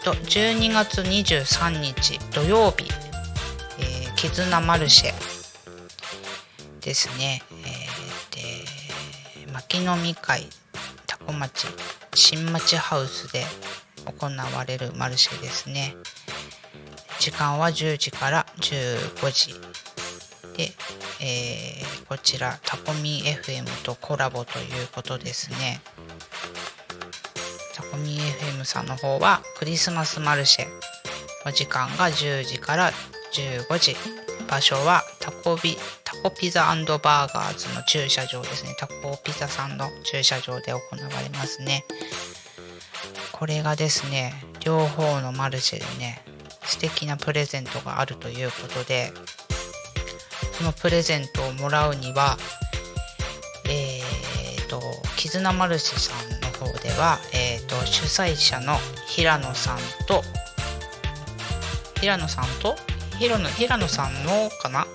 [0.04, 2.90] と12月23日土曜日、
[3.80, 5.14] えー、絆マルシェ
[6.82, 7.42] ですね。
[7.52, 10.48] えー、で牧野み会
[11.08, 11.68] タコ町
[12.14, 13.46] 新町ハウスで
[14.06, 15.96] 行われるマルシェですね。
[17.20, 19.54] 時間は10時から15時
[20.58, 20.74] で、
[21.22, 25.82] えーこちらタコミン FM とコラボということですね。
[27.94, 30.66] コミ FM さんの方はクリスマスマルシェ
[31.46, 32.92] お時間が10時から
[33.34, 33.96] 15時。
[34.50, 38.76] 場所はタコビタコピザバーガーズの駐車場ですね。
[38.80, 41.86] タコピザさんの駐車場で行われますね。
[43.32, 44.34] これがですね
[44.66, 46.24] 両方のマルシェでね
[46.64, 49.12] 素敵なプレゼントがあるということで
[50.54, 52.38] そのプレゼントをもらうには
[53.70, 54.82] えー、と
[55.16, 57.43] 絆マルシェさんの方では、えー、と
[57.86, 60.24] 主催者の平野さんと
[62.00, 62.76] 平野さんと？
[63.18, 64.86] 平野平野さんのかな？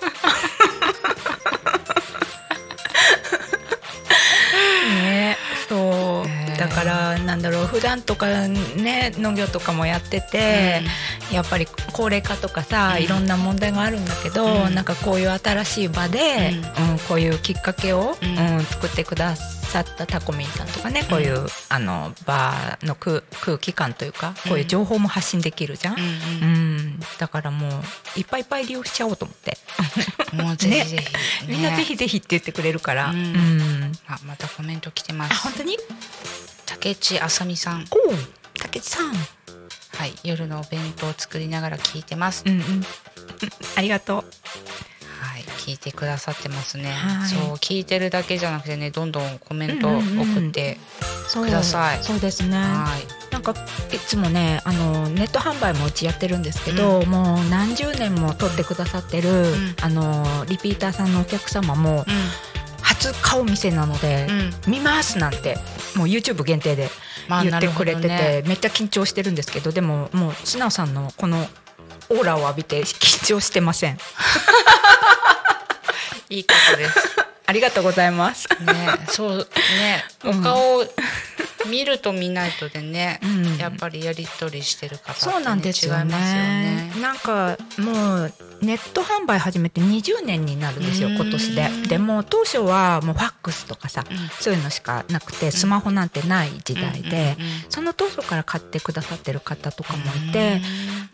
[4.94, 5.36] ね
[5.68, 6.28] そう。
[6.28, 10.82] へーだからなんだろう普段とかね農業とかもやってて、
[11.34, 13.04] やっぱり高齢化とかさ、うん。
[13.04, 14.74] いろんな問題があるんだけど、うん。
[14.74, 16.52] なんかこういう新しい場で、
[16.90, 16.98] うん。
[17.00, 18.38] こういうきっかけを、うん。
[18.58, 25.96] うん作ってくださったタコミンさんとかねこういう、あの場の空空気感というかこういう情報も発信できるじゃん。
[25.98, 27.00] うんうん。
[27.18, 27.70] だからもう
[28.18, 29.58] いっぱいいっぱい利用しちゃおうと思って、
[30.32, 31.06] うんもうぜひぜひ、
[31.50, 33.16] みんなぜひぜひって言ってくれるから、うん。
[33.16, 33.92] うん。
[34.06, 35.76] あまたコメント来てまあす本当に？
[36.66, 37.84] 竹内あさみさん。
[38.60, 39.12] 竹内さん
[39.96, 42.62] はい夜のお弁当を作りながら聞いてます、うんうん。
[43.76, 44.16] ありがとう。
[44.16, 47.28] はい聞いてくださってますね、はい。
[47.28, 50.78] そう聞いてるだけじゃなくてねどんどんコメント送って、
[51.26, 51.46] そう。
[51.46, 52.02] ください。
[52.02, 52.58] そうですね。
[52.58, 53.32] はい。
[53.32, 59.76] なんかいつもねあのネット販売もうちやってるんですけど、もう何十年も撮ってくださってる、ん。
[59.80, 62.04] あのリピーターさんのお客様も
[62.82, 64.40] 初買う店なので、うん。
[64.40, 65.56] うん見ますなんて
[65.96, 66.84] もう YouTube 限定で。
[66.84, 68.42] まあ言ってくれてて、なるほどね。
[68.46, 71.46] めっちゃ緊張してるんですけどでももう素直さんのこの
[72.08, 73.98] オーラを浴びて緊張してません。
[76.30, 77.24] いいことです。
[77.46, 78.48] ありがとうございます。
[78.64, 79.38] ねそう
[79.78, 80.42] ねおうん。
[80.42, 80.84] 顔、
[81.66, 83.56] 見ると見ないとでね、うん。
[83.58, 87.00] やっぱりやり取りしてる方ね、そうなんですよ違いますよねね。
[87.02, 88.32] なんかもう
[88.64, 91.14] ネット販売始めて20年になるんですようん。
[91.16, 91.68] 今年で。
[91.88, 94.16] でも当初はもうファックスとかさ、うん。
[94.40, 97.36] そういうのしかなくてスマホなんてない時代で、
[97.68, 100.60] その当初から買ってくださってる方とかもいて、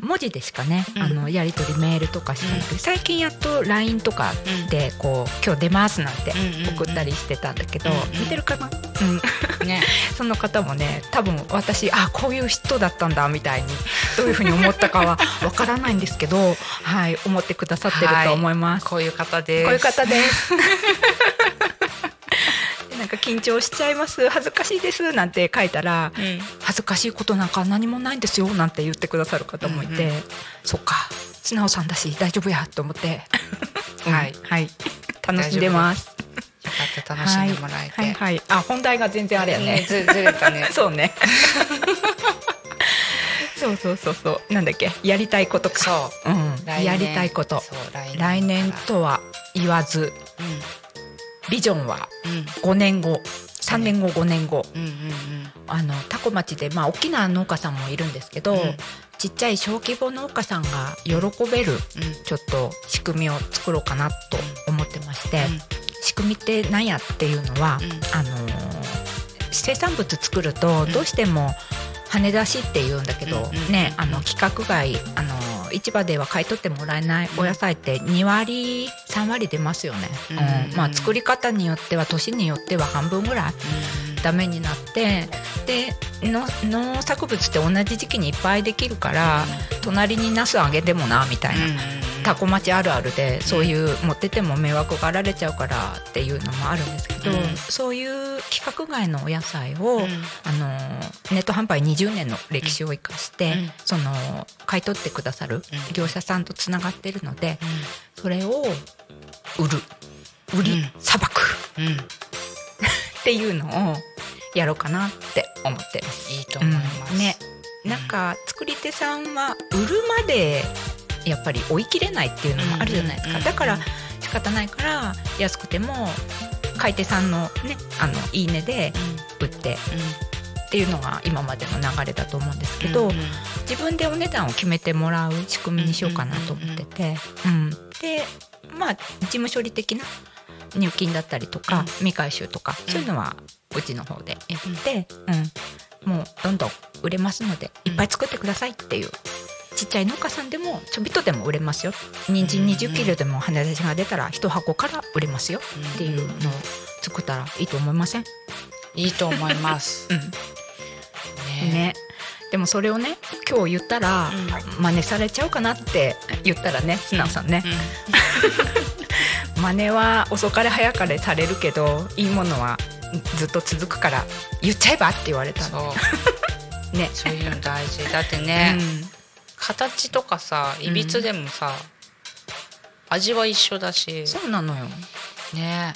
[0.00, 4.32] 文字でしかね、あのやり取りメールとかしかなくて、最近やっと LINE とか
[4.70, 6.32] でこう「今日出ます」なんて
[6.76, 8.70] 送ったりしてたんだけど、見てるかな、
[9.02, 9.82] うん、ね、
[10.16, 13.68] その方もね多分私あこういう人だったんだみたいに
[14.16, 18.86] どういうふうに思ったかはわからないんですけど、はい、思ってくださってると思います。
[18.86, 19.64] こういう方です。
[19.64, 20.50] こういう方です。
[22.90, 24.28] で なんか緊張しちゃいます。
[24.28, 25.12] 恥ずかしいです。
[25.12, 26.40] なんて書いたら、うん。
[26.62, 28.48] 恥ずかしいことなんか何もないんですよ。
[28.48, 30.22] なんて言ってくださる方もいて、うんう
[30.64, 31.08] そっか。
[31.42, 33.22] 素直さんだし大丈夫やと思って、
[34.04, 34.32] はい。
[34.32, 34.42] うん。
[34.44, 34.70] はい。
[35.26, 36.08] 楽しんでます。
[36.08, 37.14] よかった。
[37.14, 38.00] 楽しんでもらえて。
[38.00, 38.06] はい。
[38.06, 38.14] はい。
[38.14, 39.64] はい、あ本題が全然あれやね。
[39.64, 39.86] ね。
[39.88, 40.68] ずずれたね。
[40.72, 41.12] そうね
[43.60, 44.52] そうそうそうそう。
[44.54, 44.90] なんだっけ？
[45.02, 45.78] やりたいことか。
[45.78, 46.30] そう。
[46.32, 47.62] うん、やりたいこと。
[48.18, 49.20] 来年とは
[49.54, 50.12] 言わず
[51.50, 52.32] ビジョンはうん。
[52.32, 53.20] うん5年後。
[53.60, 54.64] 3年後5年後。
[54.74, 54.94] うんうんうん。
[55.68, 58.76] あのタコ町で、まあ、大きな農家さんもいるんですけど、うん。
[59.18, 61.14] ちっちゃい小規模農家さんが喜
[61.50, 61.80] べるうん。
[62.24, 64.16] ちょっと仕組みを作ろうかなと
[64.66, 65.44] 思ってまして、
[66.02, 67.90] 仕組みって何やっていうのは、うん。
[68.16, 68.80] あのー
[69.52, 71.50] 生産物作るとどうしても
[72.10, 80.36] 羽出しっていうんだけど、ねあの規格外あのー市場では買い取ってもらえないお野菜って2割3割出ますよね、うん
[80.70, 83.52] うんまあ、作り方によっては年によっては半分ぐらい
[84.22, 85.28] ダメになって
[85.66, 89.44] での農作物って同じ時期にいっぱいできるから
[89.82, 92.00] 隣にナスあげてもなみたいな。
[92.22, 97.56] タコ町あるあるでそういう持ってても迷惑がられちゃうからっていうのもあるんですけど、うん。
[97.56, 98.10] そういう
[98.42, 100.02] 規格外のお野菜を、うん。
[100.44, 100.68] あの
[101.32, 103.70] ネット販売20年の歴史を生かして、うん。
[103.84, 105.62] その買い取ってくださるうん。
[105.94, 107.58] 業者さんとつながってるので、
[108.14, 108.64] それを
[109.58, 109.82] 売る。
[110.58, 110.90] 売りうん。
[111.00, 111.40] さばく。
[113.20, 113.96] っていうのを
[114.54, 116.32] やろうかなって思ってます。
[116.32, 117.12] いいと思います。
[117.12, 117.18] うん。
[117.18, 117.36] ね。
[117.84, 120.62] なんか作り手さんは売るまで
[121.24, 123.78] やっぱり追い切れないっていうのもあるじゃないですか、うんだから
[124.20, 125.92] 仕方ないから安くても
[126.76, 128.92] 買い手さんのねあのいいねで
[129.40, 129.76] 売って
[130.66, 133.16] っていうのが今までの流れだと思うんですけど、うんうん。
[133.68, 137.70] 自分でお値段を決めてもらう仕組みにしようかなと思ってて、うん。
[138.00, 138.22] で
[138.78, 140.04] まあ事務処理的な
[140.76, 143.34] 入金だったりとか、未回収とか、そういうのは
[143.74, 145.06] うちの方でやって、
[146.04, 146.12] うん。
[146.12, 146.70] もうどんどん
[147.02, 149.10] 売れますのでいっぱい作ってくださいっていう。
[149.76, 151.92] ちっちゃい農家さんでもちょびっとでも売れますよ。
[152.28, 155.60] 人参20キロでも羽出しが出たら1箱から売れますよ。
[155.94, 156.52] っていうのを
[157.02, 158.24] 作ったらいいと思いません、
[158.94, 160.08] いいと思います。
[160.10, 160.20] うん。
[161.70, 161.72] ね。
[161.72, 161.94] ね。
[162.50, 163.16] でもそれをね
[163.48, 164.30] 今日言ったら、
[164.80, 167.62] 真似されちゃうかなって言ったらね素直さんね、
[169.56, 172.76] 真似は遅かれ早かれされるけどいいものは
[173.36, 174.24] ずっと続くから
[174.62, 175.92] 言っちゃえばって言われたの。
[175.92, 175.94] そ
[176.94, 176.96] う。
[176.96, 177.10] ね。
[177.12, 178.10] そういうの大事。
[178.10, 179.10] だってね、うん。
[179.56, 181.74] 形とかさいびつでもさ、
[183.08, 184.26] 味は一緒だし。
[184.26, 184.86] そうなのよ。
[185.54, 185.92] ね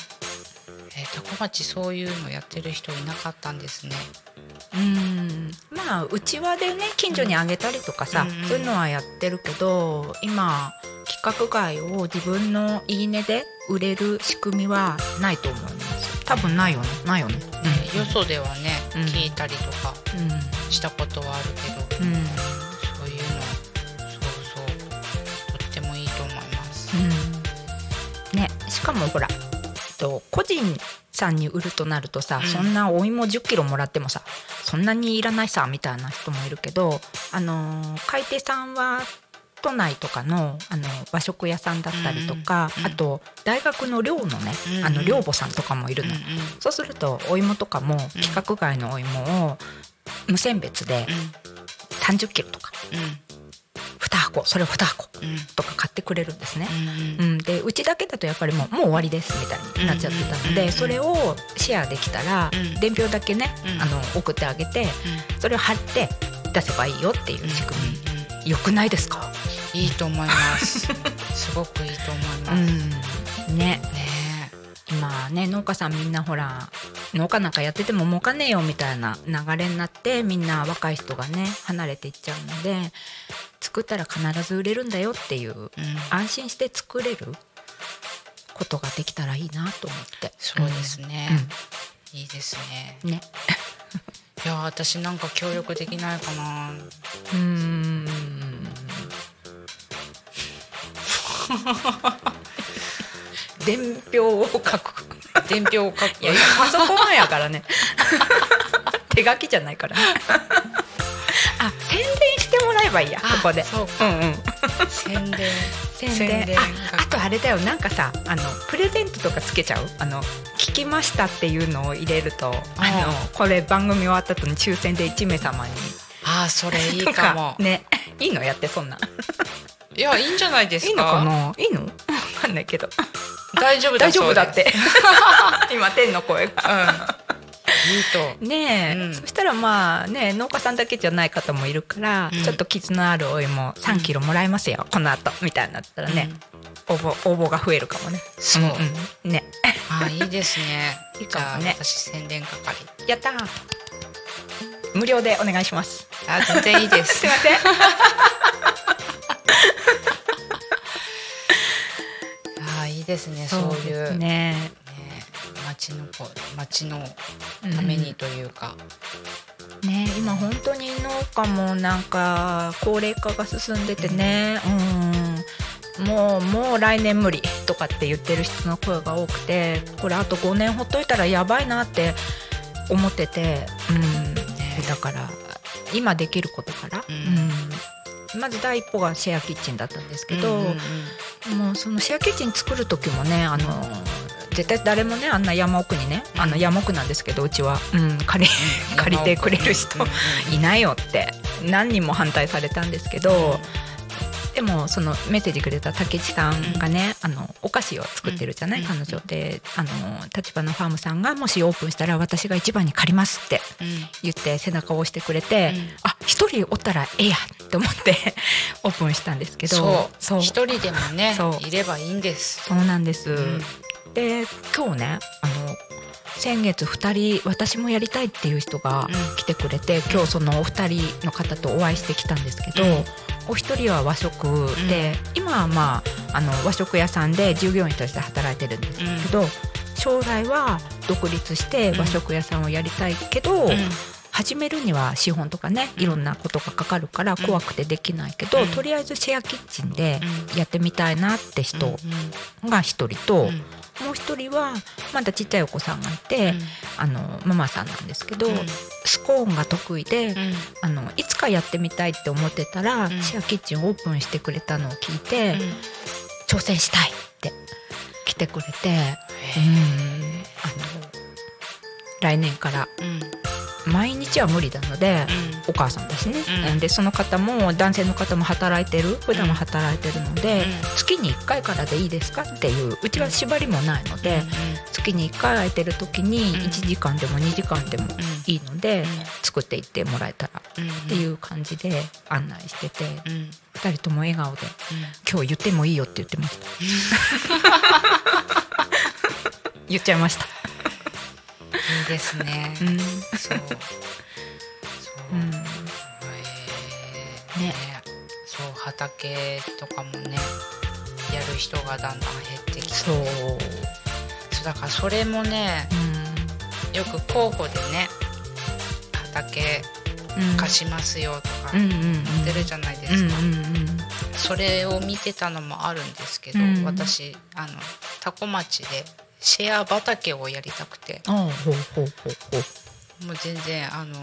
[0.97, 3.97] えー、タコ町そういうのやってる人いなかったんですね。
[4.75, 5.51] うん。
[5.71, 8.49] まあうちわでね近所にあげたりとかさ、うん。
[8.49, 10.73] そういうのはやってるけど今
[11.07, 16.89] 規格外を自分のいいねで売れる仕組みはないと思います多分ないよね。
[17.05, 17.37] ないよね。
[17.37, 17.41] ね
[17.99, 19.03] よそではね、うん。
[19.03, 21.45] 聞いたりとかうんしたことはある
[21.89, 22.25] けど、うん、うん。
[22.25, 23.43] そういうの
[24.11, 24.23] そう
[24.55, 26.97] そうとってもいいと思います。
[26.97, 27.01] う
[28.37, 28.39] ん。
[28.39, 29.29] ねしかもほら
[29.99, 30.63] と個人
[31.13, 32.49] さんに売るとなるとさ、うん。
[32.49, 34.23] そんなお芋1 0キロもらってもさ
[34.65, 37.01] そんなにいらないさみたいな人もいるけど
[37.33, 39.01] あのー買い手さんは
[39.63, 46.21] 都内とかのあの和食屋さんだったりとか、うんうんあと大学の寮のね、うんあの寮母さんとかもいるの、うんうん。
[46.61, 49.59] そうするとお芋とかも規格外のお芋を
[50.29, 51.07] 無選別で
[52.01, 52.73] 30キロとか
[54.15, 55.09] 2箱それを2箱
[55.57, 56.69] とか買ってくれるんですね。
[57.19, 62.81] うんうん、でうちだけだとやっぱりもうもう終わりですみたいになっちゃってたので、うんそれをシェアできたら、うん。
[62.81, 63.83] 伝票だけね、うん。
[63.83, 64.87] あの送ってあげて
[65.39, 66.09] それを貼って
[66.53, 67.79] 出せばいいよっていう仕組
[68.45, 69.33] み、よくないですか、
[69.73, 70.89] いいと思います。
[71.35, 73.51] すごくいいと思います。
[73.51, 73.81] うん、ね
[74.91, 76.69] ね今ね農家さんみんなほら
[77.15, 82.93] 農家なんかやってても儲かんねえよみたいな流れになってみんな若い人がね離れていっちゃうので
[83.61, 87.29] 作ったら必ず売れるんだよっていうえ、うん、安心して作れる
[88.55, 90.33] ことができたらいいなと思って。
[90.39, 91.29] そうですね。
[92.13, 92.99] ういいですね。
[93.05, 93.21] んね。
[94.45, 96.71] いや私なんか協力できないかな。
[96.71, 98.07] うーん
[103.67, 105.05] 伝票を書く。
[105.49, 106.23] 伝票を書く。
[106.23, 107.63] いやパソコンやからね。
[109.15, 109.97] 手書きじゃないから。
[109.97, 110.03] ね
[111.59, 112.07] あ宣伝
[112.39, 113.65] してもらえばいいやここで。
[113.65, 114.35] そううんうん。
[114.89, 115.51] 宣伝。
[115.97, 116.59] 宣伝。
[116.59, 116.63] あ
[117.03, 117.57] あとあれだよ。
[117.59, 119.89] なんかさあのプレゼントとかつけちゃう？
[119.99, 120.23] あの
[120.59, 125.73] 聞きましたっていうのを入れるとあのこれ番組終わった後に抽選で1名様に。
[126.25, 127.85] あーそれいいとかもね。
[128.21, 128.97] いいのやってそんな。
[128.97, 129.01] ん
[129.97, 130.91] いやいいんじゃないですか。
[130.91, 131.53] いいのかな？
[131.57, 131.85] いいの？
[131.87, 131.91] わ
[132.43, 132.89] かんないけど
[133.61, 134.73] 大丈夫だ大丈夫だって。
[135.73, 137.19] 今天の声が。
[137.87, 138.45] いいと。
[138.45, 139.15] ねえ、うん。
[139.15, 142.43] そしたらまあね農家さんだけじゃない方もいるから、うん。
[142.43, 146.31] ちょっと絆あるお芋3キロもらえますよ、この後みたいになったらね、
[146.89, 148.21] 応募応募が増えるかもね。
[148.39, 149.33] そう、んん。
[149.33, 149.45] ね。
[149.91, 150.99] あーいいですね。
[151.21, 151.63] いいかもね。
[151.63, 152.77] じゃあ私宣伝係。
[153.07, 153.35] やったー。
[154.95, 156.07] 無料でお願いします。
[156.29, 157.19] あ全然いいです。
[157.21, 157.59] すいません
[163.05, 164.19] ですねそういう。
[164.19, 164.55] ねね
[165.67, 166.99] 町の子町の
[167.75, 168.77] ためにというか、
[169.85, 174.61] ね今本当に農家もなんか高齢化が進んでてね。
[174.67, 176.05] うん。
[176.07, 182.15] もうもう来年無理とかって言ってる人の声が多くてこれあと5年ほっといたらやばいなって
[182.91, 183.93] 思ってて、う
[184.33, 184.35] ん、
[184.89, 185.31] だから
[185.95, 187.15] 今できることから、うん。
[187.15, 187.51] うん
[188.39, 190.67] まず第一歩がシェアキッチンだったんですけど、うんうん
[191.53, 191.59] うん。
[191.59, 193.67] もうそのシェアキッチン作る時もねあの
[194.55, 198.51] 絶対誰もねあんな山奥にねあの山奥なんですけどうちは、うん、借り
[198.97, 200.11] 借りてくれる人うん
[200.49, 201.33] うんいないよって
[201.65, 203.59] 何人も反対されたんですけど、
[204.55, 208.87] でもそのメッセージくれた竹内さんがね、あのお菓子を作ってるじゃない、うん。
[208.87, 209.61] 彼女で。
[209.77, 209.89] あの
[210.35, 213.87] 立花ファームさんがもしオープンしたら私が一番に借りますってうん。
[214.23, 215.89] 言って背中を押してくれて、うん。
[216.05, 218.17] あ一人おったらええやって思って
[218.85, 220.11] オープンしたんですけど。
[220.19, 220.41] そう。
[220.41, 221.67] 一人でもねそう。
[221.67, 222.65] いればいいんです。
[222.65, 223.31] そうなんです。
[223.31, 223.61] ん。
[224.15, 224.47] で
[224.77, 225.77] 今日ねあの
[226.39, 229.37] 先月2人私もやりたいっていう人がうん。
[229.37, 233.05] 来てくれて、今日そのお二人の方とお会いしてきたんですけど、うん。
[233.49, 239.45] お一人は和食で、今はまああの和食屋さんで従業員として働いてるんですけど、
[239.95, 243.71] 将来は独立して和食屋さんをやりたいけど、うん。
[244.31, 248.69] 始めるには資本とかねいろんなことがかかるから怖くてできないけど、うん。
[248.69, 250.21] とりあえずシェアキッチンで
[250.57, 251.97] うやってみたいなって人
[252.63, 252.71] うん。
[252.71, 253.63] が一人と、うん
[254.03, 254.75] もう一人は
[255.13, 256.61] まだちっちゃいお子さんがいて、うん。
[256.97, 258.55] あのママさんなんですけど、うん。
[259.05, 260.37] スコーンが得意で、うん。
[260.83, 263.23] あのいつかやってみたいって思ってたら、うん。
[263.23, 265.61] シェアキッチンオープンしてくれたのを聞いて、うん。
[266.47, 267.53] 挑戦したいって
[268.25, 269.05] 来てくれて、うん、あの
[272.21, 273.21] 来年からうん
[273.87, 275.27] 毎日は無理なので、
[275.69, 276.41] お母さんだしね、
[276.73, 276.79] うん。
[276.79, 280.97] でその方も男性の方も働いてる普段も働いてるので、うん。
[280.97, 284.43] 月に1回からでいいですかっていううちは縛りもないので、
[284.93, 286.55] 月に1回空いてる時にうん。
[286.63, 288.07] 1時間でも2時間でも
[288.47, 289.07] いいので、ん。
[289.43, 293.33] 作っていってもらえたらっていう感じで案内してて、うん。
[293.33, 294.61] うん2人とも笑顔で
[295.31, 296.67] 「今日言ってもいいよ」って言ってました。
[299.89, 300.47] 言っちゃいました、
[301.75, 302.75] いいですね。
[302.81, 302.99] うん。
[302.99, 303.09] そう。
[303.39, 303.59] そう
[305.33, 305.41] うん。
[305.41, 307.75] へーね。
[308.47, 310.37] そう畑とかもね
[311.33, 312.95] やる人がだんだん減ってきて。
[312.95, 313.17] そう、
[314.53, 315.89] そうだからそれもね
[316.95, 318.09] よく候補でね
[319.13, 319.83] 畑
[320.37, 322.25] うん、貸しますよとかうんうんうん。
[322.25, 323.65] 言ってるじゃないでうんすか、うんうん
[324.37, 326.85] それを見てたのもあるんですけど、うん。
[326.85, 327.69] 私あの
[328.21, 329.05] 多古町で
[329.45, 331.21] シェア畑をやりたくて。
[331.29, 331.49] も
[333.33, 334.15] う全然あの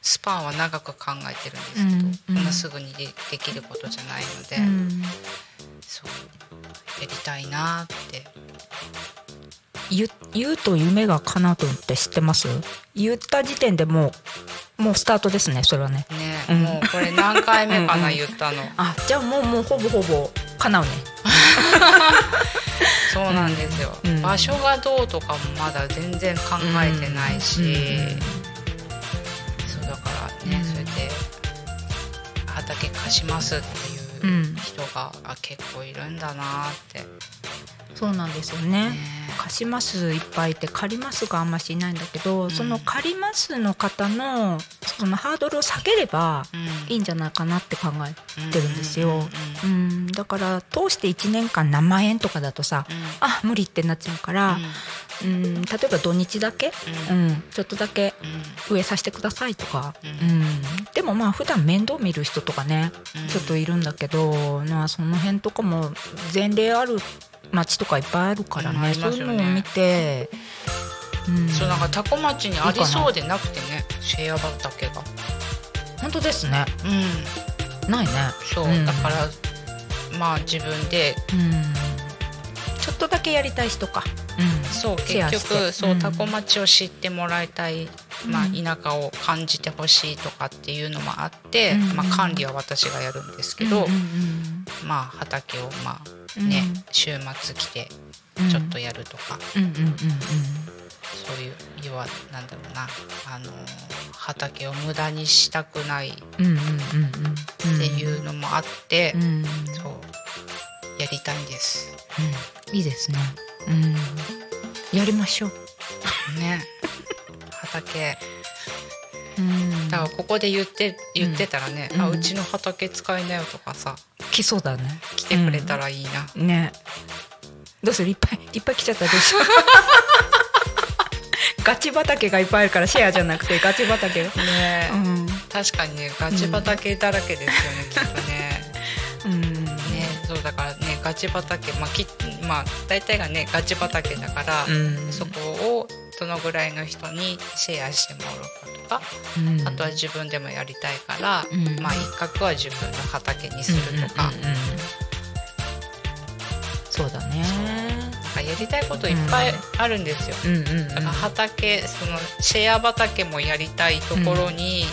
[0.00, 5.02] スパンは長く考えてるんですけど、うんこんなすぐにでできることじゃないので、うん。
[5.82, 6.10] そう
[7.02, 8.24] やりたいなって。
[9.90, 12.48] 言言うと夢が叶うとって知ってます？
[12.94, 14.12] 言った時点でも
[14.78, 16.06] うもうスタートですねそれはね。
[16.10, 16.16] ね、
[16.48, 16.62] うん。
[16.62, 18.62] もうこれ何回目かな言ったの。
[18.78, 20.30] あじゃあもうもうほぼほぼ
[20.64, 20.90] 叶うね。
[23.12, 24.22] そうなんですよ、うん。
[24.22, 26.42] 場所がどうとかもまだ全然考
[26.82, 27.98] えてないし、
[29.66, 30.10] そうだか
[30.44, 30.64] らね、うん。
[30.64, 31.10] それで
[32.46, 34.03] 畑貸しますってういうん
[34.56, 37.04] 人が、あ結構いるんだなって、
[37.94, 38.90] そうなんですよね。
[38.90, 38.98] ね。
[39.38, 46.92] 貸しますいっぱいいて借りますがあんましいないんだけど、その借りますの方のそのハードルを下げればうん。
[46.92, 48.14] いいんじゃないかなって考え
[48.52, 52.86] てるんですよ、うんうんうんだから通して1年間何万円とかだとさ、
[53.20, 54.58] あ無理ってなっちゃうから、
[55.22, 56.68] うん、例えば土日だけ、
[57.10, 57.26] ううん。
[57.28, 58.14] んちょっとだけ
[58.70, 60.42] 植えさせてくださいとか、うん。
[60.94, 63.28] でもまあ普段面倒見る人とかね、うん。
[63.28, 65.92] ちょっといるんだけど、まあ、その辺とかも
[66.34, 66.98] 前例ある
[67.52, 70.28] 町とかいっぱいあるからね,、そういうのを見て、
[71.28, 73.84] うん、そうなんかタコ町にありそうでなくてね。
[74.00, 75.02] シェア畑が。
[76.00, 76.64] 本当ですね。
[77.84, 77.90] うん。
[77.90, 78.12] ないね。
[78.52, 78.84] そう、うん。
[78.84, 79.28] だから
[80.18, 81.93] まあ自分でうん
[82.84, 84.04] ちょっとだけやりたい人か、
[84.38, 87.88] うん、そう結局そうタコ町を知ってもらいたい、
[88.28, 88.62] まあ、うん。
[88.62, 91.96] 田舎を感じてほしいとかっていうのもあって、うん。
[91.96, 93.90] まあ、管理は私がやるんですけど、うんうん
[94.86, 96.00] まあ畑をまあ
[96.38, 96.48] うん。
[96.50, 97.12] ね、週
[97.42, 97.88] 末来て
[98.38, 98.50] うん。
[98.50, 99.94] ちょっとやるとか、うんうんうんうん。
[99.96, 101.54] そういう
[101.84, 102.86] 要はなんだろうな。
[103.34, 103.50] あの
[104.12, 109.14] 畑を無駄にしたくないっていうのもあって、
[109.82, 109.94] そう
[110.98, 111.94] やりたいんです。
[112.72, 113.18] いいですね。
[113.68, 113.96] うん。
[114.98, 115.50] やりましょう。
[116.40, 116.64] ね
[117.50, 118.16] 畑
[119.36, 123.96] うんだからここで言って言ってたらね、うんあうちの畑使いなよとかさ
[124.30, 125.00] 来そうだね。
[125.16, 126.72] 来てくれたらいいな、ね。
[127.82, 128.08] どうする？
[128.10, 129.42] いっぱいいっぱい来ちゃったらどうしよう。
[131.64, 134.22] ガチ畑がいっぱいあるからシェアじゃなくてガチ畑。
[134.22, 135.26] ねうん。
[135.50, 138.33] 確かにねガチ畑だらけですよね、きっとね
[141.14, 142.04] ガチ畑まあき
[142.44, 144.70] まあ大体がねガチ畑だから、う
[145.08, 145.12] ん。
[145.12, 145.30] そこ
[145.78, 145.86] を
[146.18, 149.02] どのぐらいの人にシェアしてもらおうかとか、
[149.38, 149.68] うん。
[149.68, 151.80] あとは自分でもやりたいから、うん。
[151.80, 154.56] まあ一角は自分の畑にするとか、うんうんうんうん。
[156.90, 157.44] そうだね。
[158.24, 160.36] なんかやりたいこといっぱいあるんですよ。
[160.46, 160.88] うんうんうん。
[160.88, 164.84] だから畑そのシェア畑もやりたいところに、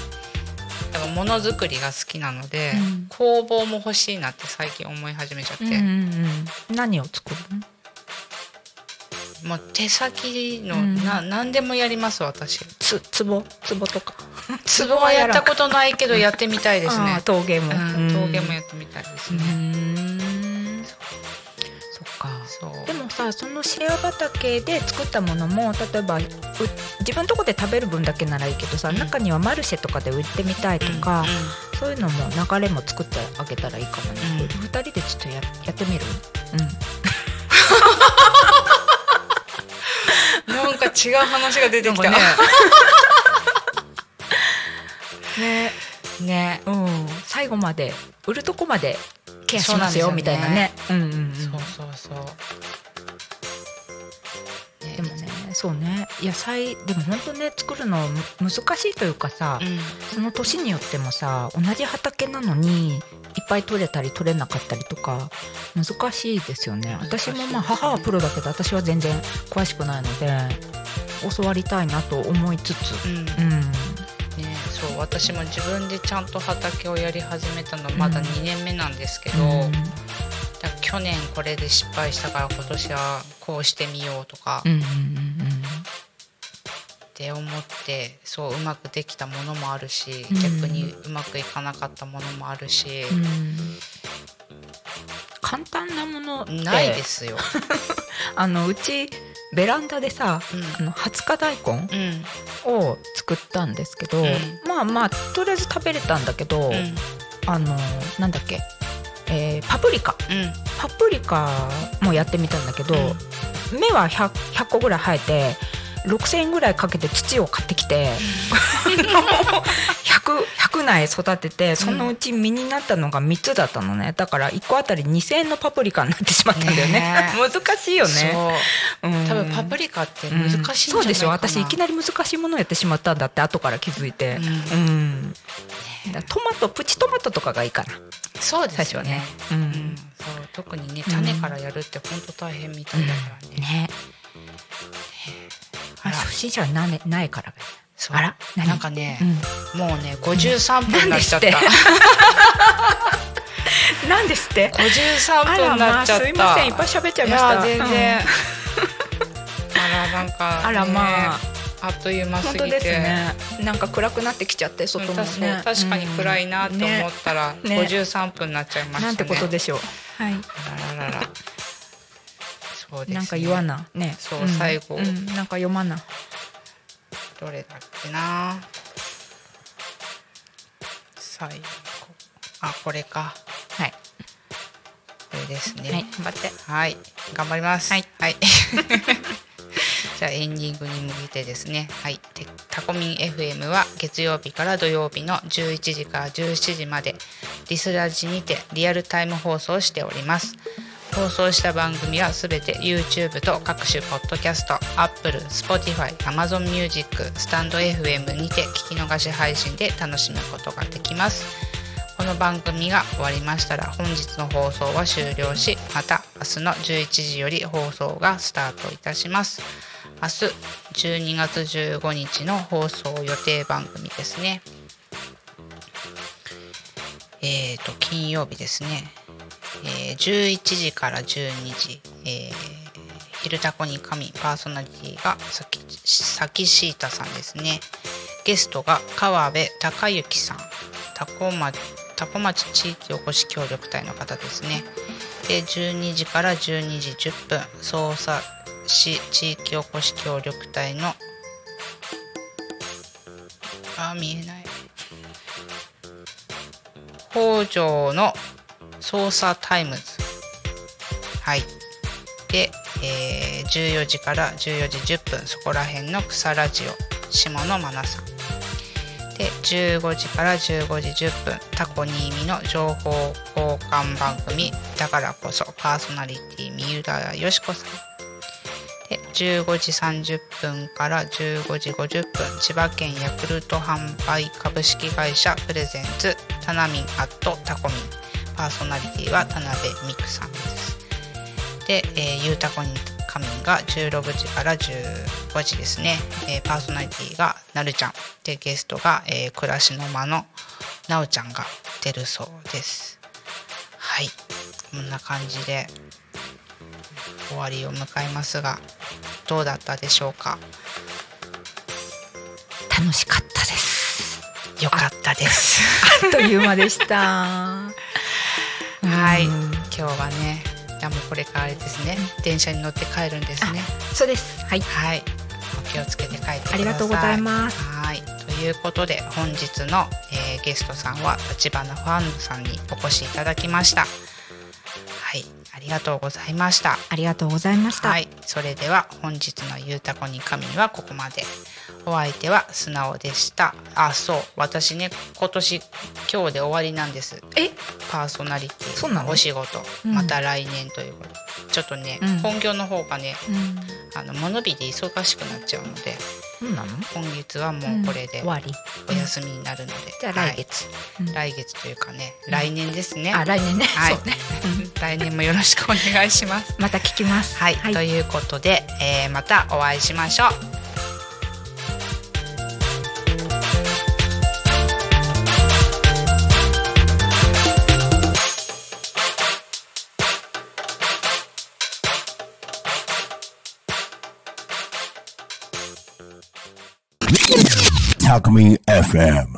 [0.92, 5.78] だからものづくりが好きなので、うん工房も欲しいなって最近思い始めちゃって、うんうん
[6.70, 6.76] うん。
[6.76, 7.36] 何を作る
[9.44, 9.50] の？
[9.50, 14.14] もう手先の、うんな何でもやります私つ壺壺とか。
[14.88, 17.72] 壺はやったことないけどやってみたいですあねー陶芸も。
[18.14, 19.44] 陶芸もやってみたいですうね、
[22.86, 26.22] でもさそのシェア畑で作ったものも例えばう
[26.99, 28.97] 自分のとこで食べる分だけならいいけどさ、うん。
[28.97, 31.28] 中にはマルシェとかで売ってみたいとか、うん。
[31.80, 34.47] そういうのも流れも作ってあげたらいいかもね、うん。
[34.47, 35.41] 二人でちょっとやや
[35.72, 36.05] ってみる？
[36.53, 36.59] うん。
[40.55, 42.12] なんか違う話が出てきた。
[45.39, 45.72] ね。
[46.22, 46.62] ね。
[46.66, 47.93] うん、うん、最後まで
[48.28, 48.99] 売るとこまで
[49.52, 50.72] ケアしますよみたいなね。
[50.89, 51.36] うんうんうん。
[51.36, 52.16] そうそうそう、
[54.86, 54.95] ね。
[54.95, 56.08] でもねそうね。
[56.22, 59.80] 野菜でも本当ね作るのむ難しいというかさ、うん。
[60.16, 63.02] その年によってもさ同じ畑なのにいっ
[63.49, 65.30] ぱい取れたり取れなかったりとか
[65.76, 66.97] 難しいですよね。
[67.02, 69.14] 私もまあ母はプロだけど私は全然
[69.49, 70.38] 詳しくないので
[71.36, 72.93] 教わりたいなと思いつつ。
[73.06, 73.18] うん。
[73.18, 73.72] うん
[75.02, 78.26] 私も自分でちゃんと畑をやり始めたのまだうん。
[78.28, 79.72] 2年目なんですけど、うん。
[80.82, 84.84] 去年これで失敗したから今年はこうしてみようとかうんうんっ
[87.14, 87.45] て思っ
[87.86, 90.39] てそううまくできたものもあるし、うん。
[90.39, 93.18] 逆にうまくいかなかったものもあるし、うん。
[93.18, 93.26] うん
[95.41, 97.36] 簡単なものないですよ。
[98.38, 99.10] あのうち
[99.54, 100.64] ベランダでさうん。
[100.88, 101.88] あの20日大根
[102.66, 102.74] うん。
[102.74, 104.26] を作ったんですけど、うん。
[104.68, 106.95] まあまあとりあえず食べれたんだけど、うん。
[107.47, 107.76] あの
[108.20, 108.60] なんだっけ、
[109.28, 110.16] えーパプリカ。
[110.30, 110.54] うん。
[110.80, 111.49] パプリカ
[112.02, 112.97] もやってみたんだけど、う
[113.76, 113.80] ん。
[113.80, 115.56] 芽は 100, 100個ぐらい生えて
[116.06, 118.10] 6,000円ぐらいかけて土を買ってきて
[118.86, 124.14] 100, 100苗育ててそのうち実になったのが3つだったのね。
[124.16, 126.93] だから1個あたり2,000円のパプリカになってしまったんだよね。
[126.93, 128.32] ね難しいよね。
[129.02, 129.12] そう。
[129.12, 129.28] うん。
[129.28, 134.80] 多分パプリカって難しいんじゃないかな、そうでしょ私いきなり難しいものをやってしまったんだって後から気づいて、うん。
[134.80, 135.34] うん。
[136.28, 137.93] トマトプチトマトとかがいいかな。
[138.39, 139.24] そうですよね。
[139.52, 139.52] 最初はね。
[139.52, 139.62] ううん。
[139.62, 140.47] ん、そう。
[140.54, 143.56] 特にね種からやるって本当大変みたいだからね。
[143.56, 143.89] ね。
[145.71, 145.71] あ
[146.10, 146.16] ら。
[146.16, 147.54] 初心者はな,、ね、ないから。
[148.10, 148.68] あら何？
[148.68, 149.20] なんかね
[149.76, 149.80] う、ん。
[149.80, 151.52] もうね53分になっちゃった。
[151.52, 151.68] なんで
[154.10, 156.24] なんですって？53分あらになっちゃった。
[156.24, 157.54] まあすいませんいっぱい喋っちゃいました。
[157.54, 157.86] や全然。
[157.86, 158.22] うん。
[159.80, 161.39] あらなんか、ね、あらまあ。
[161.84, 162.80] あっという間すぎて。
[162.80, 163.34] ね。
[163.64, 167.70] なんか暗くなってきちゃって外うんもね確確かに暗いなって思ったら、ね。
[167.70, 167.82] ね。
[167.88, 169.06] 53分になっちゃいましたね。
[169.08, 169.80] なんてことでしょう。
[170.18, 170.34] はい。
[170.34, 171.30] あらららら。
[172.92, 173.16] そうです、ね。
[173.16, 173.88] なんか言わな。
[173.94, 174.16] ね。
[174.20, 174.48] そうん。
[174.50, 174.96] 最後。
[174.96, 175.26] うん。
[175.28, 175.98] なんか読まな。
[177.39, 178.60] どれだっけな。
[181.16, 181.66] 最後。
[182.60, 183.34] あこれか。
[183.70, 183.92] はい。
[185.32, 185.89] これですね。
[185.89, 186.02] はい。
[186.02, 186.52] 頑張って。
[186.72, 186.98] はい。
[187.34, 187.94] 頑張ります。
[187.94, 188.36] はい、はい、
[190.20, 191.89] じゃあエンディングに向けてですね。
[192.04, 192.20] はい。
[192.36, 197.16] でタコミン FM は月曜日から土曜日の11時から17時まで
[197.70, 200.56] リスラジにてリアルタイム放送しております
[201.14, 211.45] 放送した番組はすべて YouTube と各種ポッドキャスト Apple、Spotify、Amazon Music、スタンド FM にて聞き逃し配信で楽しむことができます。
[212.18, 219.62] この番組が終わりましたら本日の放送は終了しまた明日の11時より放送がスタートいたします。
[220.22, 220.45] 明日
[221.26, 224.62] 12月15日の放送予定番組ですね。
[227.41, 229.12] えーと金曜日ですね、
[229.84, 232.82] えー11時から12時、えー
[233.42, 237.80] 昼タコに神パーソナリティがさきさきしーたさんですね。
[238.46, 240.58] ゲストが川辺隆之さん。
[241.16, 241.80] タコ町
[242.16, 244.84] タコ町地域おこし協力隊の方ですね。
[245.48, 248.42] で12時から12時10分匝瑳
[248.86, 251.14] 市地域おこし協力隊の
[253.98, 254.64] あ見えない。
[257.32, 258.34] 北条の
[259.02, 259.95] 捜査タイム。
[259.95, 260.02] ズ
[261.41, 261.62] はい。
[262.52, 262.72] で、
[263.04, 268.26] えー14時から14時10分そこら辺の草ラジオ下野真奈さん。
[269.38, 273.12] で15時から15時10分タコニーミの情報
[273.56, 274.72] 交換番組。
[274.99, 277.89] だからこそパーソナリティ三浦よしこさん。
[279.10, 286.36] で15時30分から15時50分千葉県ヤクルト販売株式会社プレゼンツ
[286.66, 287.97] タナミンアットタコミン。
[288.56, 290.97] パーソナリティは田辺美久さんです。
[291.88, 292.89] で、えーゆうたこに
[293.28, 298.14] 仮眠が16時から15時ですね、えーパーソナリティがなるちゃん。
[298.43, 300.45] でゲストが、えー暮らしの間の
[301.08, 301.66] なおちゃんが
[302.04, 303.20] 出るそうです。
[303.97, 304.30] はい。
[304.91, 305.88] こんな感じで
[307.47, 308.80] 終わりを迎えますが
[309.47, 310.58] どうだったでしょうか？
[312.97, 314.41] 楽しかったです。
[314.84, 315.82] よかったです。
[316.26, 317.47] あっという間でした
[319.04, 319.45] はい。
[319.45, 319.72] うん。
[319.74, 320.64] 今日はね
[320.99, 322.18] いやもうこれからあれですね。
[322.43, 323.82] 電車に乗って帰るんですね。
[324.14, 324.64] そうです。
[324.66, 324.82] はい。
[324.82, 325.24] はい。
[325.80, 326.74] お気をつけて帰ってください。
[326.76, 327.80] ありがとうございます。
[327.82, 328.22] はい。
[328.22, 334.02] ということで本日の、えーゲストさんは立花ファンさんにお越しいただきました。
[334.02, 334.08] は
[335.38, 335.43] い
[335.74, 336.98] ありがとうございました。
[337.10, 338.28] ありがとうございました、はい。
[338.42, 341.44] それでは本日の「ゆうたこに神」はここまで。
[342.04, 343.76] お相手は素直でした。
[343.94, 344.44] あそう。
[344.56, 345.82] 私ね今年
[346.34, 347.44] 今日で終わりなんです。
[347.56, 347.70] え？
[348.10, 348.90] パーソナリティ。
[348.96, 349.30] そうなの？
[349.30, 350.16] お仕事、うん。
[350.16, 351.30] また来年ということ。
[351.30, 351.36] で
[351.72, 352.38] ちょっとね、うん。
[352.40, 354.20] 本業の方がねうん。
[354.20, 356.18] あの物日で忙しくなっちゃうので。
[356.20, 358.72] そ今月はもうこれで終わり。
[359.09, 360.86] お休みになるので、じゃあ来月、
[361.18, 361.51] はい。
[361.51, 364.18] 来月というかね来年ですね、あ来年ね、はい。
[365.01, 366.76] 来年もよろしくお願いします。
[366.78, 367.57] また聞きます。
[367.57, 370.81] はい、ということで、えーまたお会いしましょう
[388.32, 389.50] Alchemy FM.